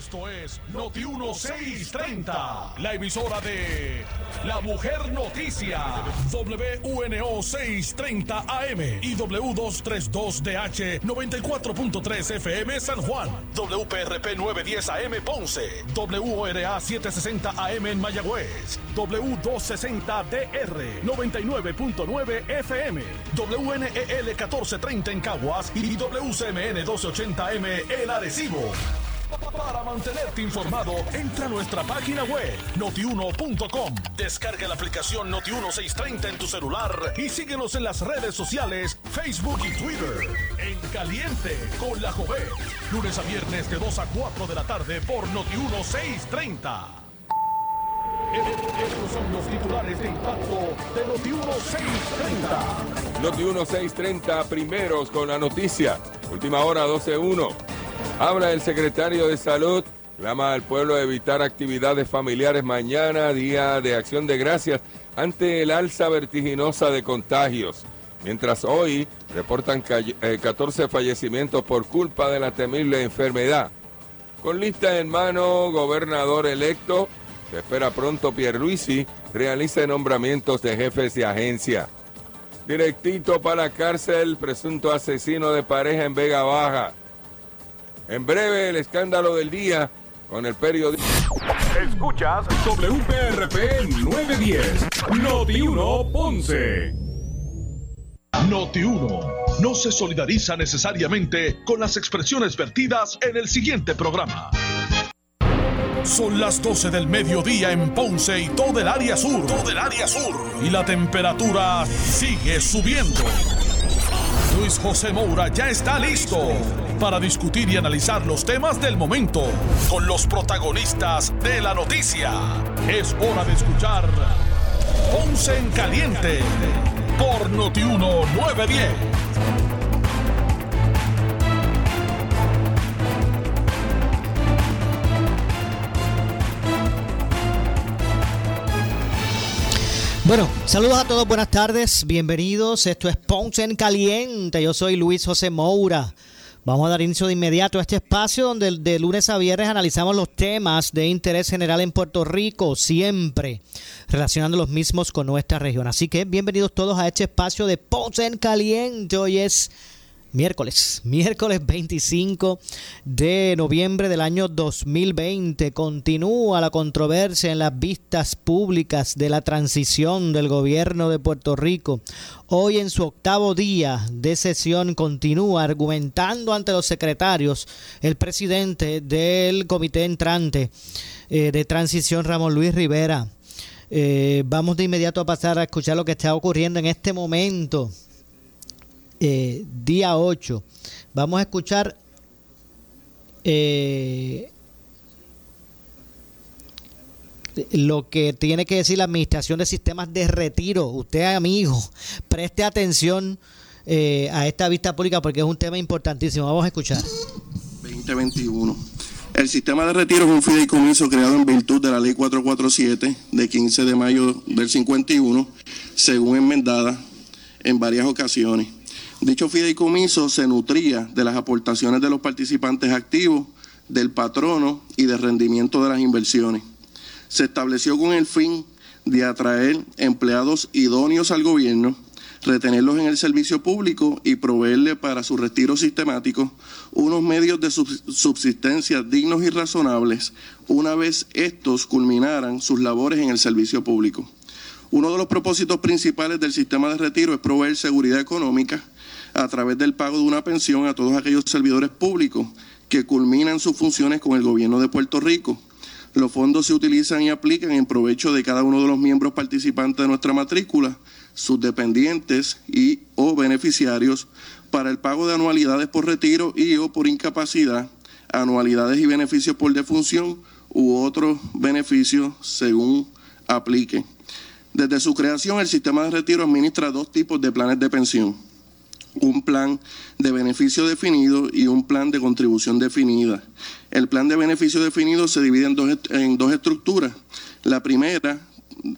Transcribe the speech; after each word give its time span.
Esto 0.00 0.28
es 0.30 0.62
Noti 0.72 1.04
1630, 1.04 2.76
la 2.78 2.94
emisora 2.94 3.38
de 3.42 4.02
la 4.46 4.58
Mujer 4.62 5.12
Noticia, 5.12 6.02
WUNO 6.32 7.42
630 7.42 8.38
AM 8.38 8.80
y 9.02 9.14
W232DH 9.14 11.02
94.3 11.02 12.36
FM 12.36 12.80
San 12.80 13.02
Juan, 13.02 13.28
WPRP 13.54 14.38
910 14.38 14.88
AM 14.88 15.22
Ponce, 15.22 15.84
WORA 15.94 16.80
760 16.80 17.50
AM 17.50 17.86
en 17.86 18.00
Mayagüez, 18.00 18.78
W260DR 18.96 21.02
99.9 21.02 22.48
FM, 22.48 23.02
WNEL 23.36 24.24
1430 24.24 25.12
en 25.12 25.20
Caguas 25.20 25.70
y 25.74 25.94
WCMN 25.94 26.86
1280M 26.86 28.02
en 28.02 28.10
Arecibo. 28.10 28.72
Para 29.64 29.82
mantenerte 29.84 30.42
informado, 30.42 30.94
entra 31.12 31.46
a 31.46 31.48
nuestra 31.48 31.82
página 31.82 32.24
web 32.24 32.58
notiuno.com. 32.76 33.94
Descarga 34.16 34.66
la 34.66 34.74
aplicación 34.74 35.30
Noti1630 35.30 36.30
en 36.30 36.38
tu 36.38 36.46
celular 36.46 37.12
y 37.16 37.28
síguenos 37.28 37.74
en 37.74 37.84
las 37.84 38.00
redes 38.00 38.34
sociales, 38.34 38.98
Facebook 39.12 39.60
y 39.64 39.76
Twitter. 39.76 40.28
En 40.58 40.78
Caliente 40.90 41.56
con 41.78 42.00
la 42.00 42.10
Jovet. 42.12 42.48
Lunes 42.90 43.18
a 43.18 43.22
viernes 43.22 43.70
de 43.70 43.78
2 43.78 43.98
a 43.98 44.06
4 44.06 44.46
de 44.46 44.54
la 44.54 44.64
tarde 44.64 45.00
por 45.02 45.26
Noti1630. 45.28 47.00
Estos 48.32 49.10
son 49.12 49.32
los 49.32 49.44
titulares 49.46 49.98
de 49.98 50.08
impacto 50.08 50.74
de 50.94 51.06
Noti1630. 51.06 53.22
Noti 53.22 53.42
1630 53.42 54.44
primeros 54.44 55.10
con 55.10 55.28
la 55.28 55.38
noticia. 55.38 55.98
Última 56.30 56.60
hora 56.60 56.86
12.1. 56.86 57.69
Habla 58.18 58.52
el 58.52 58.60
secretario 58.60 59.28
de 59.28 59.36
Salud. 59.36 59.84
Clama 60.18 60.52
al 60.52 60.62
pueblo 60.62 60.96
a 60.96 61.00
evitar 61.00 61.40
actividades 61.40 62.08
familiares 62.08 62.62
mañana, 62.62 63.32
día 63.32 63.80
de 63.80 63.94
acción 63.94 64.26
de 64.26 64.36
gracias, 64.36 64.82
ante 65.16 65.62
el 65.62 65.70
alza 65.70 66.08
vertiginosa 66.10 66.90
de 66.90 67.02
contagios. 67.02 67.84
Mientras 68.22 68.64
hoy 68.66 69.08
reportan 69.34 69.82
14 69.82 70.88
fallecimientos 70.88 71.62
por 71.64 71.86
culpa 71.86 72.30
de 72.30 72.38
la 72.38 72.50
temible 72.50 73.02
enfermedad. 73.02 73.70
Con 74.42 74.60
lista 74.60 74.98
en 74.98 75.08
mano, 75.08 75.70
gobernador 75.70 76.46
electo, 76.46 77.08
se 77.50 77.58
espera 77.58 77.90
pronto 77.90 78.32
Pierluisi 78.32 79.06
realice 79.32 79.86
nombramientos 79.86 80.60
de 80.60 80.76
jefes 80.76 81.14
de 81.14 81.24
agencia. 81.24 81.88
Directito 82.66 83.40
para 83.40 83.70
cárcel, 83.70 84.36
presunto 84.36 84.92
asesino 84.92 85.50
de 85.52 85.62
pareja 85.62 86.04
en 86.04 86.14
Vega 86.14 86.42
Baja. 86.42 86.92
En 88.10 88.26
breve, 88.26 88.70
el 88.70 88.76
escándalo 88.76 89.36
del 89.36 89.50
día 89.50 89.88
con 90.28 90.44
el 90.44 90.56
periodista. 90.56 91.06
Escuchas 91.80 92.44
WPRP 92.66 93.88
910, 94.02 94.88
Noti 95.22 95.60
1 95.60 96.12
Ponce. 96.12 96.92
Noti 98.48 98.82
1 98.82 99.20
no 99.60 99.74
se 99.76 99.92
solidariza 99.92 100.56
necesariamente 100.56 101.62
con 101.64 101.78
las 101.78 101.96
expresiones 101.96 102.56
vertidas 102.56 103.16
en 103.22 103.36
el 103.36 103.48
siguiente 103.48 103.94
programa. 103.94 104.50
Son 106.02 106.40
las 106.40 106.60
12 106.60 106.90
del 106.90 107.06
mediodía 107.06 107.70
en 107.70 107.94
Ponce 107.94 108.40
y 108.40 108.48
todo 108.48 108.80
el 108.80 108.88
área 108.88 109.16
sur. 109.16 109.46
Todo 109.46 109.70
el 109.70 109.78
área 109.78 110.08
sur. 110.08 110.34
Y 110.64 110.70
la 110.70 110.84
temperatura 110.84 111.86
sigue 111.86 112.60
subiendo. 112.60 113.20
Luis 114.58 114.80
José 114.80 115.12
Moura 115.12 115.46
ya 115.46 115.70
está 115.70 116.00
listo 116.00 116.56
para 117.00 117.18
discutir 117.18 117.70
y 117.70 117.78
analizar 117.78 118.26
los 118.26 118.44
temas 118.44 118.78
del 118.78 118.98
momento 118.98 119.42
con 119.88 120.06
los 120.06 120.26
protagonistas 120.26 121.32
de 121.42 121.62
la 121.62 121.72
noticia. 121.72 122.30
Es 122.88 123.14
hora 123.14 123.42
de 123.44 123.54
escuchar 123.54 124.04
Ponce 125.10 125.56
en 125.56 125.70
Caliente 125.70 126.40
por 127.18 127.48
Notiuno 127.48 128.26
910. 128.36 128.90
Bueno, 140.24 140.46
saludos 140.66 140.98
a 140.98 141.04
todos, 141.06 141.26
buenas 141.26 141.48
tardes, 141.50 142.04
bienvenidos. 142.06 142.86
Esto 142.86 143.08
es 143.08 143.16
Ponce 143.16 143.64
en 143.64 143.74
Caliente. 143.74 144.62
Yo 144.62 144.74
soy 144.74 144.96
Luis 144.96 145.24
José 145.24 145.48
Moura. 145.48 146.14
Vamos 146.62 146.86
a 146.86 146.90
dar 146.90 147.00
inicio 147.00 147.26
de 147.26 147.32
inmediato 147.32 147.78
a 147.78 147.80
este 147.80 147.96
espacio 147.96 148.48
donde 148.48 148.70
de 148.70 148.98
lunes 148.98 149.30
a 149.30 149.38
viernes 149.38 149.66
analizamos 149.66 150.14
los 150.14 150.28
temas 150.28 150.92
de 150.92 151.06
interés 151.06 151.48
general 151.48 151.80
en 151.80 151.90
Puerto 151.90 152.22
Rico, 152.22 152.76
siempre 152.76 153.62
relacionando 154.08 154.58
los 154.58 154.68
mismos 154.68 155.10
con 155.10 155.26
nuestra 155.26 155.58
región. 155.58 155.86
Así 155.86 156.08
que 156.08 156.26
bienvenidos 156.26 156.74
todos 156.74 156.98
a 156.98 157.08
este 157.08 157.24
espacio 157.24 157.64
de 157.64 157.78
Ponce 157.78 158.26
en 158.26 158.36
Caliente. 158.36 159.16
Hoy 159.16 159.38
es 159.38 159.70
miércoles, 160.32 161.00
miércoles 161.04 161.64
25 161.64 162.58
de 163.04 163.54
noviembre 163.56 164.08
del 164.08 164.20
año 164.20 164.48
2020. 164.48 165.72
Continúa 165.72 166.60
la 166.60 166.70
controversia 166.70 167.52
en 167.52 167.58
las 167.58 167.78
vistas 167.78 168.36
públicas 168.36 169.14
de 169.16 169.28
la 169.28 169.40
transición 169.40 170.32
del 170.32 170.48
gobierno 170.48 171.08
de 171.08 171.18
Puerto 171.18 171.56
Rico. 171.56 172.00
Hoy 172.46 172.78
en 172.78 172.90
su 172.90 173.04
octavo 173.04 173.54
día 173.54 174.06
de 174.12 174.36
sesión 174.36 174.94
continúa 174.94 175.64
argumentando 175.64 176.52
ante 176.52 176.72
los 176.72 176.86
secretarios 176.86 177.66
el 178.00 178.16
presidente 178.16 179.00
del 179.00 179.66
comité 179.66 180.04
entrante 180.04 180.70
eh, 181.28 181.52
de 181.52 181.64
transición, 181.64 182.24
Ramón 182.24 182.54
Luis 182.54 182.74
Rivera. 182.74 183.28
Eh, 183.92 184.44
vamos 184.46 184.76
de 184.76 184.84
inmediato 184.84 185.20
a 185.20 185.26
pasar 185.26 185.58
a 185.58 185.64
escuchar 185.64 185.96
lo 185.96 186.04
que 186.04 186.12
está 186.12 186.34
ocurriendo 186.34 186.78
en 186.78 186.86
este 186.86 187.12
momento 187.12 187.90
eh, 189.20 189.64
día 189.84 190.16
8. 190.16 190.62
Vamos 191.12 191.38
a 191.38 191.42
escuchar 191.42 191.96
eh, 193.44 194.50
lo 197.72 198.08
que 198.08 198.32
tiene 198.32 198.64
que 198.64 198.76
decir 198.76 198.98
la 198.98 199.04
Administración 199.04 199.58
de 199.58 199.66
Sistemas 199.66 200.12
de 200.12 200.26
Retiro. 200.26 200.88
Usted, 200.88 201.34
amigo, 201.34 201.78
preste 202.28 202.64
atención 202.64 203.38
eh, 203.86 204.30
a 204.32 204.46
esta 204.46 204.68
vista 204.68 204.96
pública 204.96 205.20
porque 205.20 205.40
es 205.40 205.46
un 205.46 205.56
tema 205.56 205.76
importantísimo. 205.76 206.46
Vamos 206.46 206.64
a 206.64 206.68
escuchar. 206.68 207.02
2021. 207.82 208.76
El 209.34 209.48
sistema 209.48 209.86
de 209.86 209.92
retiro 209.92 210.24
es 210.24 210.30
un 210.30 210.42
fideicomiso 210.42 211.08
creado 211.08 211.34
en 211.34 211.46
virtud 211.46 211.80
de 211.80 211.90
la 211.90 212.00
Ley 212.00 212.14
447 212.14 213.16
de 213.30 213.48
15 213.48 213.84
de 213.84 213.94
mayo 213.94 214.42
del 214.46 214.68
51, 214.68 215.48
según 215.94 216.36
enmendada 216.36 216.98
en 217.62 217.78
varias 217.78 218.06
ocasiones. 218.06 218.66
Dicho 219.20 219.50
fideicomiso 219.50 220.30
se 220.30 220.46
nutría 220.46 221.04
de 221.04 221.24
las 221.24 221.36
aportaciones 221.36 222.00
de 222.00 222.08
los 222.08 222.20
participantes 222.20 222.90
activos, 222.90 223.46
del 223.86 224.10
patrono 224.10 224.80
y 224.96 225.04
del 225.04 225.18
rendimiento 225.18 225.82
de 225.82 225.90
las 225.90 226.00
inversiones. 226.00 226.62
Se 227.28 227.44
estableció 227.44 227.98
con 227.98 228.14
el 228.14 228.24
fin 228.24 228.64
de 229.04 229.24
atraer 229.24 229.78
empleados 229.98 230.70
idóneos 230.72 231.32
al 231.32 231.42
gobierno, 231.42 231.96
retenerlos 232.44 232.98
en 232.98 233.08
el 233.08 233.18
servicio 233.18 233.62
público 233.62 234.22
y 234.24 234.36
proveerle 234.36 234.96
para 234.96 235.22
su 235.22 235.36
retiro 235.36 235.76
sistemático 235.76 236.50
unos 236.92 237.20
medios 237.22 237.60
de 237.60 237.70
subsistencia 237.70 239.02
dignos 239.02 239.42
y 239.42 239.50
razonables 239.50 240.32
una 240.66 240.94
vez 240.94 241.26
estos 241.34 241.86
culminaran 241.86 242.62
sus 242.62 242.80
labores 242.80 243.18
en 243.18 243.28
el 243.28 243.38
servicio 243.38 243.84
público. 243.84 244.26
Uno 244.90 245.12
de 245.12 245.18
los 245.18 245.26
propósitos 245.26 245.78
principales 245.80 246.40
del 246.40 246.54
sistema 246.54 246.88
de 246.88 246.96
retiro 246.96 247.34
es 247.34 247.40
proveer 247.40 247.76
seguridad 247.76 248.18
económica 248.18 248.82
a 249.34 249.48
través 249.48 249.78
del 249.78 249.94
pago 249.94 250.18
de 250.18 250.24
una 250.24 250.44
pensión 250.44 250.86
a 250.86 250.94
todos 250.94 251.16
aquellos 251.16 251.44
servidores 251.46 251.90
públicos 251.90 252.46
que 252.88 253.06
culminan 253.06 253.60
sus 253.60 253.76
funciones 253.76 254.20
con 254.20 254.36
el 254.36 254.42
gobierno 254.42 254.80
de 254.80 254.88
Puerto 254.88 255.20
Rico. 255.20 255.58
Los 256.12 256.32
fondos 256.32 256.66
se 256.66 256.74
utilizan 256.74 257.22
y 257.22 257.30
aplican 257.30 257.70
en 257.70 257.86
provecho 257.86 258.32
de 258.32 258.42
cada 258.42 258.64
uno 258.64 258.80
de 258.80 258.88
los 258.88 258.98
miembros 258.98 259.32
participantes 259.32 260.02
de 260.02 260.08
nuestra 260.08 260.32
matrícula, 260.32 260.98
sus 261.34 261.60
dependientes 261.60 262.58
y 262.66 263.00
o 263.14 263.36
beneficiarios 263.36 264.26
para 264.72 264.90
el 264.90 264.98
pago 264.98 265.28
de 265.28 265.34
anualidades 265.34 265.86
por 265.86 266.06
retiro 266.06 266.52
y 266.56 266.76
o 266.76 266.92
por 266.92 267.06
incapacidad, 267.06 267.88
anualidades 268.32 268.98
y 268.98 269.06
beneficios 269.06 269.54
por 269.54 269.72
defunción 269.72 270.38
u 270.68 270.96
otros 270.96 271.38
beneficios 271.54 272.34
según 272.40 273.08
aplique. 273.46 274.04
Desde 274.72 274.98
su 274.98 275.14
creación, 275.14 275.60
el 275.60 275.68
sistema 275.68 276.02
de 276.04 276.10
retiro 276.10 276.42
administra 276.42 276.90
dos 276.90 277.12
tipos 277.12 277.40
de 277.40 277.52
planes 277.52 277.78
de 277.78 277.88
pensión 277.88 278.49
un 279.14 279.42
plan 279.42 279.80
de 280.18 280.32
beneficio 280.32 280.86
definido 280.86 281.48
y 281.52 281.66
un 281.66 281.86
plan 281.86 282.10
de 282.10 282.20
contribución 282.20 282.78
definida. 282.78 283.42
El 283.90 284.08
plan 284.08 284.28
de 284.28 284.36
beneficio 284.36 284.82
definido 284.82 285.28
se 285.28 285.42
divide 285.42 285.66
en 285.66 285.74
dos, 285.74 285.98
en 286.10 286.38
dos 286.38 286.52
estructuras. 286.52 287.12
La 287.62 287.82
primera 287.82 288.40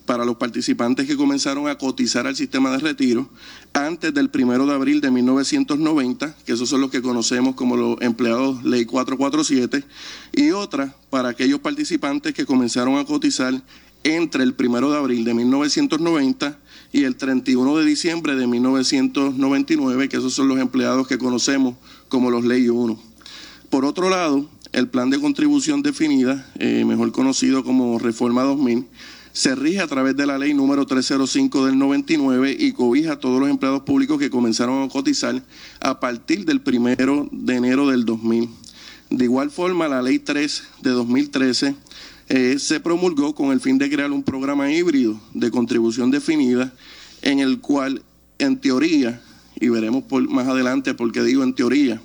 para 0.04 0.24
los 0.24 0.36
participantes 0.36 1.06
que 1.06 1.16
comenzaron 1.16 1.68
a 1.68 1.76
cotizar 1.76 2.26
al 2.26 2.36
sistema 2.36 2.70
de 2.70 2.78
retiro 2.78 3.28
antes 3.72 4.12
del 4.14 4.30
primero 4.30 4.66
de 4.66 4.74
abril 4.74 5.00
de 5.00 5.10
1990, 5.10 6.36
que 6.44 6.52
esos 6.52 6.68
son 6.68 6.80
los 6.80 6.90
que 6.90 7.02
conocemos 7.02 7.54
como 7.54 7.76
los 7.76 8.00
empleados 8.00 8.62
Ley 8.64 8.84
447, 8.84 9.84
y 10.32 10.50
otra 10.50 10.94
para 11.10 11.30
aquellos 11.30 11.60
participantes 11.60 12.34
que 12.34 12.46
comenzaron 12.46 12.96
a 12.98 13.04
cotizar 13.04 13.60
entre 14.04 14.42
el 14.42 14.54
primero 14.54 14.90
de 14.90 14.98
abril 14.98 15.24
de 15.24 15.34
1990 15.34 16.58
y 16.92 17.04
el 17.04 17.16
31 17.16 17.78
de 17.78 17.84
diciembre 17.86 18.36
de 18.36 18.46
1999, 18.46 20.08
que 20.08 20.18
esos 20.18 20.34
son 20.34 20.48
los 20.48 20.58
empleados 20.58 21.08
que 21.08 21.18
conocemos 21.18 21.74
como 22.08 22.30
los 22.30 22.44
Ley 22.44 22.68
1. 22.68 22.98
Por 23.70 23.86
otro 23.86 24.10
lado, 24.10 24.46
el 24.72 24.88
plan 24.88 25.08
de 25.08 25.18
contribución 25.18 25.82
definida, 25.82 26.46
eh, 26.58 26.84
mejor 26.84 27.10
conocido 27.10 27.64
como 27.64 27.98
Reforma 27.98 28.42
2000, 28.42 28.86
se 29.32 29.54
rige 29.54 29.80
a 29.80 29.86
través 29.86 30.14
de 30.14 30.26
la 30.26 30.36
ley 30.36 30.52
número 30.52 30.86
305 30.86 31.64
del 31.64 31.78
99 31.78 32.54
y 32.58 32.72
cobija 32.72 33.12
a 33.12 33.18
todos 33.18 33.40
los 33.40 33.48
empleados 33.48 33.82
públicos 33.82 34.18
que 34.18 34.28
comenzaron 34.28 34.82
a 34.82 34.88
cotizar 34.90 35.42
a 35.80 36.00
partir 36.00 36.44
del 36.44 36.60
primero 36.60 37.28
de 37.32 37.54
enero 37.54 37.88
del 37.88 38.04
2000. 38.04 38.50
De 39.08 39.24
igual 39.24 39.50
forma, 39.50 39.88
la 39.88 40.02
ley 40.02 40.18
3 40.18 40.64
de 40.82 40.90
2013 40.90 41.74
eh, 42.34 42.58
se 42.58 42.80
promulgó 42.80 43.34
con 43.34 43.52
el 43.52 43.60
fin 43.60 43.76
de 43.76 43.90
crear 43.90 44.10
un 44.10 44.22
programa 44.22 44.72
híbrido 44.72 45.20
de 45.34 45.50
contribución 45.50 46.10
definida 46.10 46.72
en 47.20 47.40
el 47.40 47.60
cual, 47.60 48.02
en 48.38 48.58
teoría, 48.58 49.20
y 49.60 49.68
veremos 49.68 50.04
más 50.30 50.48
adelante 50.48 50.94
por 50.94 51.12
qué 51.12 51.22
digo 51.22 51.42
en 51.42 51.54
teoría, 51.54 52.00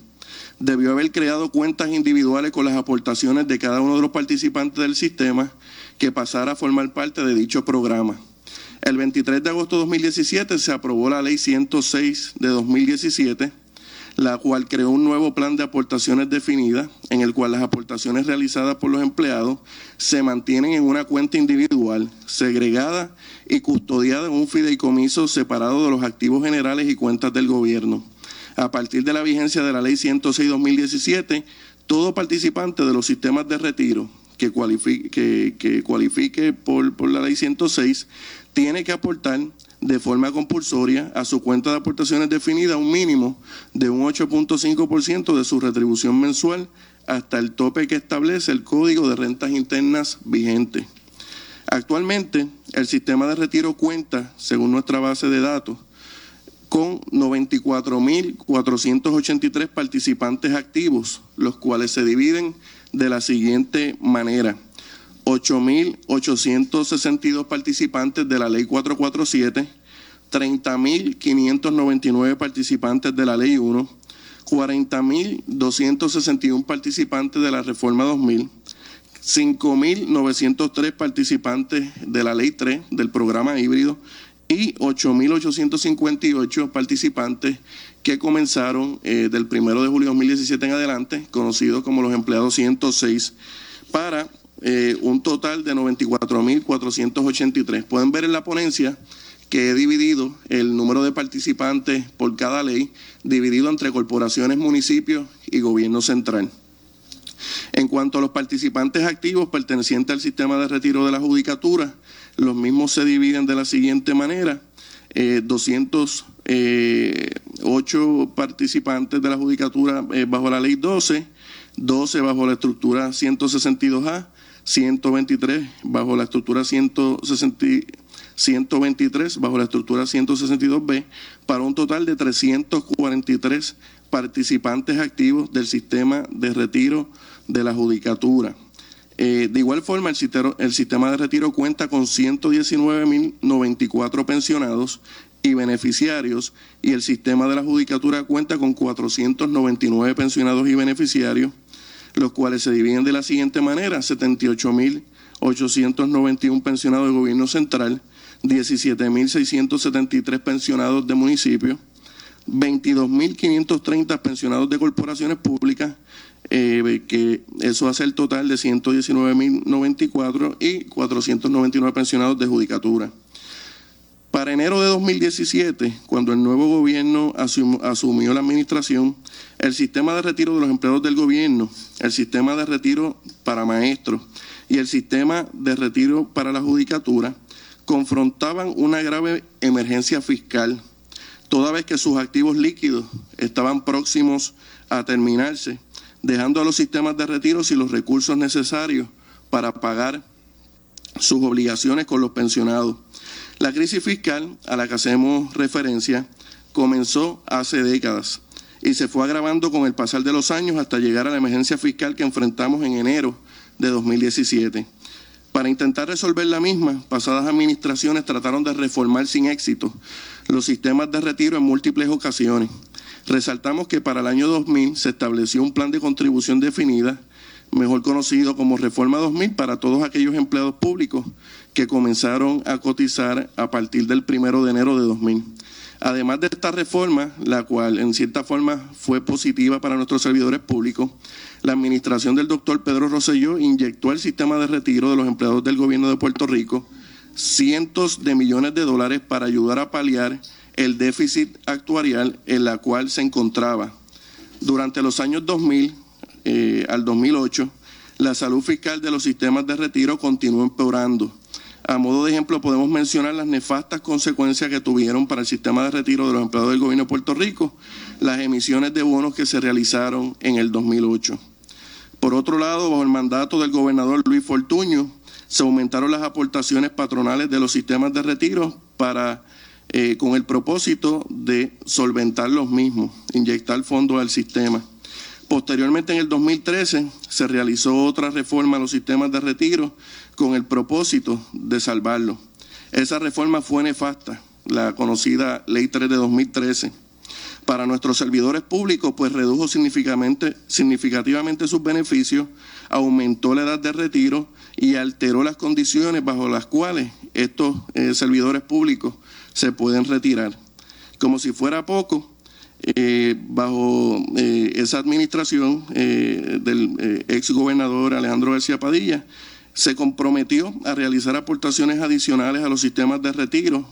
debió 0.60 0.92
haber 0.92 1.14
creado 1.14 1.50
cuentas 1.50 1.92
individuales 1.92 2.52
con 2.52 2.66
las 2.66 2.76
aportaciones 2.76 3.48
de 3.48 3.58
cada 3.58 3.80
uno 3.80 3.96
de 3.96 4.02
los 4.02 4.12
participantes 4.12 4.80
del 4.80 4.96
sistema 4.98 5.50
que 5.98 6.12
pasara 6.12 6.52
a 6.52 6.56
formar 6.58 6.92
parte 6.92 7.24
de 7.24 7.34
dicho 7.34 7.64
programa. 7.64 8.20
El 8.82 8.98
23 8.98 9.42
de 9.42 9.50
agosto 9.50 9.78
de 9.78 9.84
2017 9.84 10.60
se 10.60 10.74
aprobó 10.74 11.10
la 11.10 11.22
Ley 11.22 11.38
106 11.38 12.34
de 12.38 12.50
2017, 12.50 13.54
la 14.18 14.40
cual 14.40 14.68
creó 14.68 14.90
un 14.90 15.04
nuevo 15.04 15.36
plan 15.36 15.56
de 15.56 15.64
aportaciones 15.64 16.28
definidas, 16.28 16.90
en 17.12 17.22
el 17.22 17.36
cual 17.36 17.52
las 17.52 17.62
aportaciones 17.62 18.26
realizadas 18.26 18.76
por 18.78 18.90
los 18.90 19.04
empleados 19.04 19.60
se 19.98 20.24
mantienen 20.24 20.74
en 20.74 20.84
una 20.84 21.04
cuenta 21.04 21.38
individual, 21.38 22.10
segregada 22.26 23.16
y 23.48 23.60
custodiada 23.60 24.26
en 24.26 24.34
un 24.34 24.48
fideicomiso 24.48 25.28
separado 25.28 25.86
de 25.86 25.92
los 25.92 26.04
activos 26.04 26.44
generales 26.44 26.90
y 26.90 26.96
cuentas 26.96 27.32
del 27.32 27.48
gobierno. 27.48 28.04
A 28.56 28.72
partir 28.72 29.04
de 29.04 29.14
la 29.14 29.22
vigencia 29.22 29.62
de 29.62 29.72
la 29.72 29.84
Ley 29.84 29.94
106-2017, 29.94 31.44
todo 31.86 32.16
participante 32.16 32.84
de 32.84 32.94
los 32.94 33.06
sistemas 33.06 33.48
de 33.48 33.60
retiro 33.60 34.10
que 34.40 34.50
cualifique, 34.50 35.56
que, 35.60 35.84
cualifique 35.84 36.54
por, 36.54 36.96
por 36.96 37.12
la 37.12 37.22
Ley 37.22 37.36
106 37.36 38.08
tiene 38.54 38.84
que 38.84 38.92
aportar 38.92 39.40
de 39.88 40.00
forma 40.00 40.32
compulsoria 40.34 41.14
a 41.16 41.24
su 41.24 41.42
cuenta 41.42 41.72
de 41.72 41.78
aportaciones 41.78 42.30
definida 42.30 42.76
un 42.76 42.92
mínimo 42.92 43.38
de 43.74 43.90
un 43.90 44.02
8.5% 44.02 45.38
de 45.38 45.46
su 45.46 45.62
retribución 45.62 46.20
mensual 46.20 46.68
hasta 47.08 47.40
el 47.40 47.54
tope 47.54 47.88
que 47.88 47.96
establece 47.96 48.52
el 48.52 48.66
Código 48.66 49.08
de 49.08 49.16
Rentas 49.16 49.52
Internas 49.52 50.18
vigente. 50.26 50.86
Actualmente, 51.68 52.50
el 52.74 52.86
sistema 52.86 53.28
de 53.28 53.36
retiro 53.36 53.76
cuenta, 53.76 54.34
según 54.38 54.72
nuestra 54.72 55.00
base 55.00 55.30
de 55.30 55.40
datos, 55.40 55.78
con 56.68 57.00
94.483 57.00 59.70
participantes 59.70 60.54
activos, 60.54 61.22
los 61.38 61.56
cuales 61.58 61.92
se 61.92 62.04
dividen 62.04 62.56
de 62.92 63.08
la 63.08 63.22
siguiente 63.22 63.96
manera. 64.02 64.58
8.862 65.28 67.48
participantes 67.48 68.28
de 68.28 68.40
la 68.40 68.50
Ley 68.50 68.66
447, 68.66 69.70
30.599 70.32 72.38
participantes 72.38 73.14
de 73.16 73.26
la 73.26 73.38
Ley 73.38 73.58
1, 73.58 73.90
40.261 74.46 76.66
participantes 76.66 77.42
de 77.42 77.52
la 77.52 77.64
Reforma 77.64 78.04
2000, 78.06 78.50
5.903 79.24 80.94
participantes 80.94 81.90
de 82.06 82.24
la 82.24 82.34
Ley 82.34 82.52
3 82.52 82.84
del 82.92 83.10
programa 83.10 83.60
híbrido 83.60 83.98
y 84.48 84.74
8.858 84.76 86.72
participantes 86.72 87.58
que 88.04 88.18
comenzaron 88.18 89.02
eh, 89.04 89.28
del 89.30 89.50
1 89.52 89.82
de 89.82 89.90
julio 89.90 90.08
de 90.08 90.16
2017 90.16 90.66
en 90.66 90.72
adelante, 90.72 91.28
conocidos 91.32 91.84
como 91.84 92.02
los 92.02 92.14
empleados 92.14 92.56
106, 92.56 93.34
para 93.92 94.30
eh, 94.62 94.96
un 95.02 95.22
total 95.22 95.66
de 95.66 95.76
94.483. 95.76 97.84
Pueden 97.84 98.12
ver 98.12 98.24
en 98.24 98.32
la 98.32 98.46
ponencia 98.46 98.98
que 99.50 99.70
he 99.70 99.74
dividido 99.74 100.36
el 100.50 100.76
número 100.76 101.04
de 101.04 101.12
participantes 101.12 102.06
por 102.18 102.36
cada 102.36 102.64
ley, 102.64 102.92
dividido 103.24 103.70
entre 103.70 103.92
corporaciones, 103.92 104.58
municipios 104.58 105.28
y 105.50 105.60
gobierno 105.62 106.02
central. 106.02 106.50
En 107.74 107.88
cuanto 107.88 108.18
a 108.18 108.22
los 108.22 108.32
participantes 108.32 109.04
activos 109.04 109.50
pertenecientes 109.50 110.14
al 110.14 110.22
sistema 110.22 110.58
de 110.58 110.68
retiro 110.68 111.06
de 111.06 111.12
la 111.12 111.20
judicatura, 111.20 111.94
los 112.36 112.56
mismos 112.56 112.92
se 112.92 113.06
dividen 113.06 113.46
de 113.46 113.56
la 113.56 113.66
siguiente 113.66 114.14
manera. 114.14 114.62
208 115.44 116.26
eh, 116.46 117.30
eh, 117.64 118.28
participantes 118.36 119.22
de 119.22 119.30
la 119.30 119.38
judicatura 119.38 120.06
eh, 120.14 120.26
bajo 120.28 120.50
la 120.50 120.60
ley 120.60 120.76
12, 120.76 121.26
12 121.78 122.22
bajo 122.22 122.46
la 122.46 122.54
estructura 122.54 123.10
162A, 123.10 124.28
123 124.64 125.68
bajo 125.84 126.16
la 126.16 126.24
estructura 126.24 126.64
123 128.38 129.40
bajo 129.40 129.58
la 129.58 129.66
estructura 129.66 130.04
162B, 130.04 131.04
para 131.46 131.64
un 131.64 131.76
total 131.76 132.06
de 132.06 132.16
343 132.16 133.76
participantes 134.10 134.98
activos 135.00 135.52
del 135.52 135.68
sistema 135.68 136.24
de 136.30 136.54
retiro 136.54 137.10
de 137.48 137.64
la 137.64 137.74
judicatura. 137.74 138.56
Eh, 139.18 139.50
de 139.52 139.60
igual 139.60 139.82
forma, 139.82 140.12
el, 140.12 140.18
el 140.60 140.74
sistema 140.74 141.10
de 141.10 141.18
retiro 141.18 141.52
cuenta 141.52 141.88
con 141.88 142.04
119.094 142.04 144.26
pensionados 144.26 145.00
y 145.42 145.56
beneficiarios 145.56 146.54
y 146.84 146.92
el 146.92 147.02
sistema 147.02 147.48
de 147.48 147.56
la 147.56 147.64
judicatura 147.64 148.22
cuenta 148.24 148.60
con 148.60 148.74
499 148.74 150.14
pensionados 150.14 150.68
y 150.68 150.76
beneficiarios, 150.76 151.52
los 152.14 152.32
cuales 152.32 152.62
se 152.62 152.70
dividen 152.72 153.04
de 153.04 153.14
la 153.14 153.24
siguiente 153.24 153.62
manera, 153.62 153.98
78.891 153.98 156.62
pensionados 156.62 157.08
del 157.08 157.16
gobierno 157.16 157.48
central, 157.48 158.00
17.673 158.44 160.40
pensionados 160.40 161.08
de 161.08 161.16
municipios, 161.16 161.80
22.530 162.48 164.22
pensionados 164.22 164.70
de 164.70 164.80
corporaciones 164.80 165.38
públicas, 165.38 165.96
eh, 166.50 167.04
que 167.08 167.44
eso 167.62 167.90
hace 167.90 168.04
el 168.04 168.14
total 168.14 168.48
de 168.48 168.56
119.094 168.56 170.56
y 170.60 170.86
499 170.86 171.94
pensionados 171.94 172.40
de 172.40 172.46
judicatura. 172.46 173.12
Para 174.32 174.54
enero 174.54 174.80
de 174.82 174.88
2017, 174.88 175.94
cuando 176.06 176.32
el 176.32 176.44
nuevo 176.44 176.68
gobierno 176.68 177.34
asumió 177.36 178.34
la 178.34 178.42
administración, 178.42 179.16
el 179.58 179.74
sistema 179.74 180.14
de 180.16 180.22
retiro 180.22 180.54
de 180.56 180.62
los 180.62 180.70
empleados 180.70 181.02
del 181.02 181.16
gobierno, 181.16 181.70
el 182.00 182.12
sistema 182.12 182.56
de 182.56 182.66
retiro 182.66 183.18
para 183.44 183.66
maestros 183.66 184.22
y 184.70 184.78
el 184.78 184.88
sistema 184.88 185.48
de 185.54 185.76
retiro 185.76 186.30
para 186.34 186.52
la 186.52 186.62
judicatura 186.62 187.36
confrontaban 187.88 188.72
una 188.76 189.02
grave 189.02 189.44
emergencia 189.62 190.22
fiscal, 190.22 190.80
toda 191.50 191.72
vez 191.72 191.86
que 191.86 191.98
sus 191.98 192.18
activos 192.18 192.56
líquidos 192.56 193.06
estaban 193.38 193.84
próximos 193.84 194.54
a 194.90 195.04
terminarse 195.06 195.80
dejando 196.22 196.60
a 196.60 196.66
los 196.66 196.76
sistemas 196.76 197.16
de 197.18 197.26
retiro 197.26 197.64
sin 197.64 197.80
los 197.80 197.90
recursos 197.90 198.38
necesarios 198.38 199.08
para 199.50 199.74
pagar 199.74 200.22
sus 201.20 201.44
obligaciones 201.44 202.06
con 202.06 202.22
los 202.22 202.32
pensionados. 202.32 202.98
La 203.60 203.72
crisis 203.72 204.04
fiscal 204.04 204.58
a 204.68 204.76
la 204.76 204.88
que 204.88 204.96
hacemos 204.96 205.54
referencia 205.54 206.28
comenzó 206.74 207.42
hace 207.48 207.82
décadas 207.82 208.42
y 208.82 208.94
se 208.94 209.08
fue 209.08 209.24
agravando 209.24 209.72
con 209.72 209.88
el 209.88 209.96
pasar 209.96 210.24
de 210.24 210.34
los 210.34 210.52
años 210.52 210.78
hasta 210.78 211.00
llegar 211.00 211.28
a 211.28 211.32
la 211.32 211.38
emergencia 211.38 211.78
fiscal 211.78 212.16
que 212.16 212.24
enfrentamos 212.24 212.84
en 212.84 212.94
enero 212.94 213.38
de 213.80 213.88
2017. 213.88 214.86
Para 215.58 215.70
intentar 215.70 216.08
resolver 216.08 216.46
la 216.46 216.60
misma, 216.60 217.04
pasadas 217.10 217.48
administraciones 217.48 218.26
trataron 218.26 218.64
de 218.64 218.76
reformar 218.76 219.26
sin 219.26 219.48
éxito 219.48 219.92
los 220.50 220.66
sistemas 220.66 221.10
de 221.10 221.20
retiro 221.20 221.58
en 221.58 221.64
múltiples 221.64 222.10
ocasiones. 222.10 222.70
Resaltamos 223.26 223.88
que 223.88 224.00
para 224.00 224.20
el 224.20 224.28
año 224.28 224.46
2000 224.46 224.96
se 224.96 225.10
estableció 225.10 225.64
un 225.64 225.74
plan 225.74 225.90
de 225.90 226.00
contribución 226.00 226.60
definida, 226.60 227.20
mejor 227.72 228.04
conocido 228.04 228.56
como 228.56 228.78
Reforma 228.78 229.18
2000, 229.18 229.56
para 229.56 229.80
todos 229.80 230.04
aquellos 230.04 230.36
empleados 230.36 230.76
públicos 230.76 231.26
que 231.74 231.88
comenzaron 231.88 232.62
a 232.68 232.78
cotizar 232.78 233.50
a 233.56 233.72
partir 233.72 234.06
del 234.06 234.24
primero 234.24 234.64
de 234.64 234.70
enero 234.70 234.96
de 234.96 235.08
2000. 235.08 235.44
Además 236.00 236.40
de 236.40 236.50
esta 236.52 236.70
reforma, 236.70 237.32
la 237.44 237.64
cual 237.64 237.98
en 237.98 238.14
cierta 238.14 238.44
forma 238.44 238.92
fue 238.96 239.22
positiva 239.22 239.82
para 239.82 239.96
nuestros 239.96 240.22
servidores 240.22 240.60
públicos, 240.60 241.10
la 241.62 241.74
administración 241.74 242.36
del 242.36 242.48
doctor 242.48 242.84
Pedro 242.84 243.10
Rosselló 243.10 243.58
inyectó 243.58 244.12
al 244.12 244.20
sistema 244.20 244.58
de 244.58 244.68
retiro 244.68 245.10
de 245.10 245.16
los 245.16 245.28
empleados 245.28 245.64
del 245.64 245.78
gobierno 245.78 246.10
de 246.10 246.18
Puerto 246.18 246.48
Rico 246.48 246.86
cientos 247.38 248.24
de 248.24 248.34
millones 248.34 248.74
de 248.74 248.82
dólares 248.82 249.22
para 249.26 249.46
ayudar 249.46 249.78
a 249.78 249.92
paliar 249.92 250.42
el 250.76 250.98
déficit 250.98 251.58
actuarial 251.68 252.40
en 252.48 252.64
la 252.64 252.80
cual 252.80 253.10
se 253.10 253.22
encontraba. 253.22 253.94
Durante 254.60 255.04
los 255.04 255.20
años 255.20 255.46
2000 255.46 255.94
eh, 256.46 256.86
al 256.90 257.06
2008, 257.06 257.70
la 258.18 258.34
salud 258.34 258.62
fiscal 258.62 259.02
de 259.02 259.12
los 259.12 259.22
sistemas 259.22 259.68
de 259.68 259.76
retiro 259.76 260.18
continuó 260.18 260.64
empeorando. 260.64 261.32
A 261.88 262.00
modo 262.00 262.26
de 262.26 262.32
ejemplo, 262.32 262.60
podemos 262.60 262.90
mencionar 262.90 263.36
las 263.36 263.46
nefastas 263.46 264.02
consecuencias 264.02 264.70
que 264.70 264.82
tuvieron 264.82 265.28
para 265.28 265.42
el 265.42 265.48
sistema 265.48 265.84
de 265.84 265.92
retiro 265.92 266.28
de 266.28 266.34
los 266.34 266.42
empleados 266.42 266.72
del 266.72 266.80
gobierno 266.80 267.04
de 267.04 267.10
Puerto 267.10 267.36
Rico 267.36 267.74
las 268.20 268.40
emisiones 268.40 268.94
de 268.94 269.04
bonos 269.04 269.36
que 269.36 269.46
se 269.46 269.60
realizaron 269.60 270.36
en 270.40 270.58
el 270.58 270.72
2008. 270.72 271.40
Por 272.20 272.34
otro 272.34 272.58
lado, 272.58 272.90
bajo 272.90 273.04
el 273.04 273.10
mandato 273.10 273.60
del 273.60 273.72
gobernador 273.72 274.24
Luis 274.26 274.44
Fortuño, 274.44 275.12
se 275.48 275.64
aumentaron 275.64 276.12
las 276.12 276.24
aportaciones 276.24 276.90
patronales 276.90 277.50
de 277.50 277.60
los 277.60 277.72
sistemas 277.72 278.12
de 278.14 278.22
retiro 278.22 278.80
para, 278.98 279.44
eh, 279.90 280.18
con 280.18 280.36
el 280.36 280.44
propósito 280.44 281.26
de 281.30 281.78
solventar 281.86 282.50
los 282.50 282.70
mismos, 282.70 283.12
inyectar 283.34 283.82
fondos 283.84 284.20
al 284.20 284.30
sistema. 284.30 284.84
Posteriormente, 285.48 286.12
en 286.12 286.20
el 286.20 286.28
2013, 286.28 287.08
se 287.30 287.48
realizó 287.48 288.04
otra 288.04 288.30
reforma 288.30 288.78
a 288.78 288.80
los 288.80 288.92
sistemas 288.92 289.32
de 289.32 289.40
retiro 289.40 289.96
con 290.36 290.56
el 290.56 290.66
propósito 290.66 291.40
de 291.54 291.80
salvarlos. 291.80 292.38
Esa 292.92 293.20
reforma 293.20 293.62
fue 293.62 293.84
nefasta, 293.84 294.42
la 294.66 294.94
conocida 294.96 295.64
Ley 295.68 295.88
3 295.88 296.10
de 296.10 296.16
2013. 296.16 296.92
Para 297.68 297.86
nuestros 297.86 298.18
servidores 298.18 298.62
públicos, 298.62 299.14
pues 299.18 299.34
redujo 299.34 299.68
significativamente, 299.68 301.68
sus 301.68 301.84
beneficios, 301.84 302.48
aumentó 302.88 303.54
la 303.54 303.64
edad 303.64 303.78
de 303.78 303.92
retiro 303.92 304.48
y 304.78 304.96
alteró 304.96 305.44
las 305.44 305.58
condiciones 305.58 306.24
bajo 306.24 306.48
las 306.48 306.66
cuales 306.66 307.12
estos 307.34 307.76
eh, 307.94 308.14
servidores 308.14 308.62
públicos 308.62 309.16
se 309.52 309.74
pueden 309.74 310.06
retirar. 310.06 310.58
Como 311.20 311.40
si 311.40 311.52
fuera 311.52 311.86
poco, 311.86 312.32
eh, 312.84 313.36
bajo 313.50 314.24
eh, 314.38 314.72
esa 314.76 315.00
administración 315.00 315.86
del 315.90 317.26
ex 317.28 317.52
gobernador 317.52 318.14
Alejandro 318.14 318.54
García 318.54 318.80
Padilla, 318.80 319.26
se 319.74 319.94
comprometió 319.94 320.74
a 320.86 320.96
realizar 320.96 321.36
aportaciones 321.36 322.00
adicionales 322.00 322.64
a 322.64 322.70
los 322.70 322.80
sistemas 322.80 323.22
de 323.22 323.34
retiro 323.34 323.86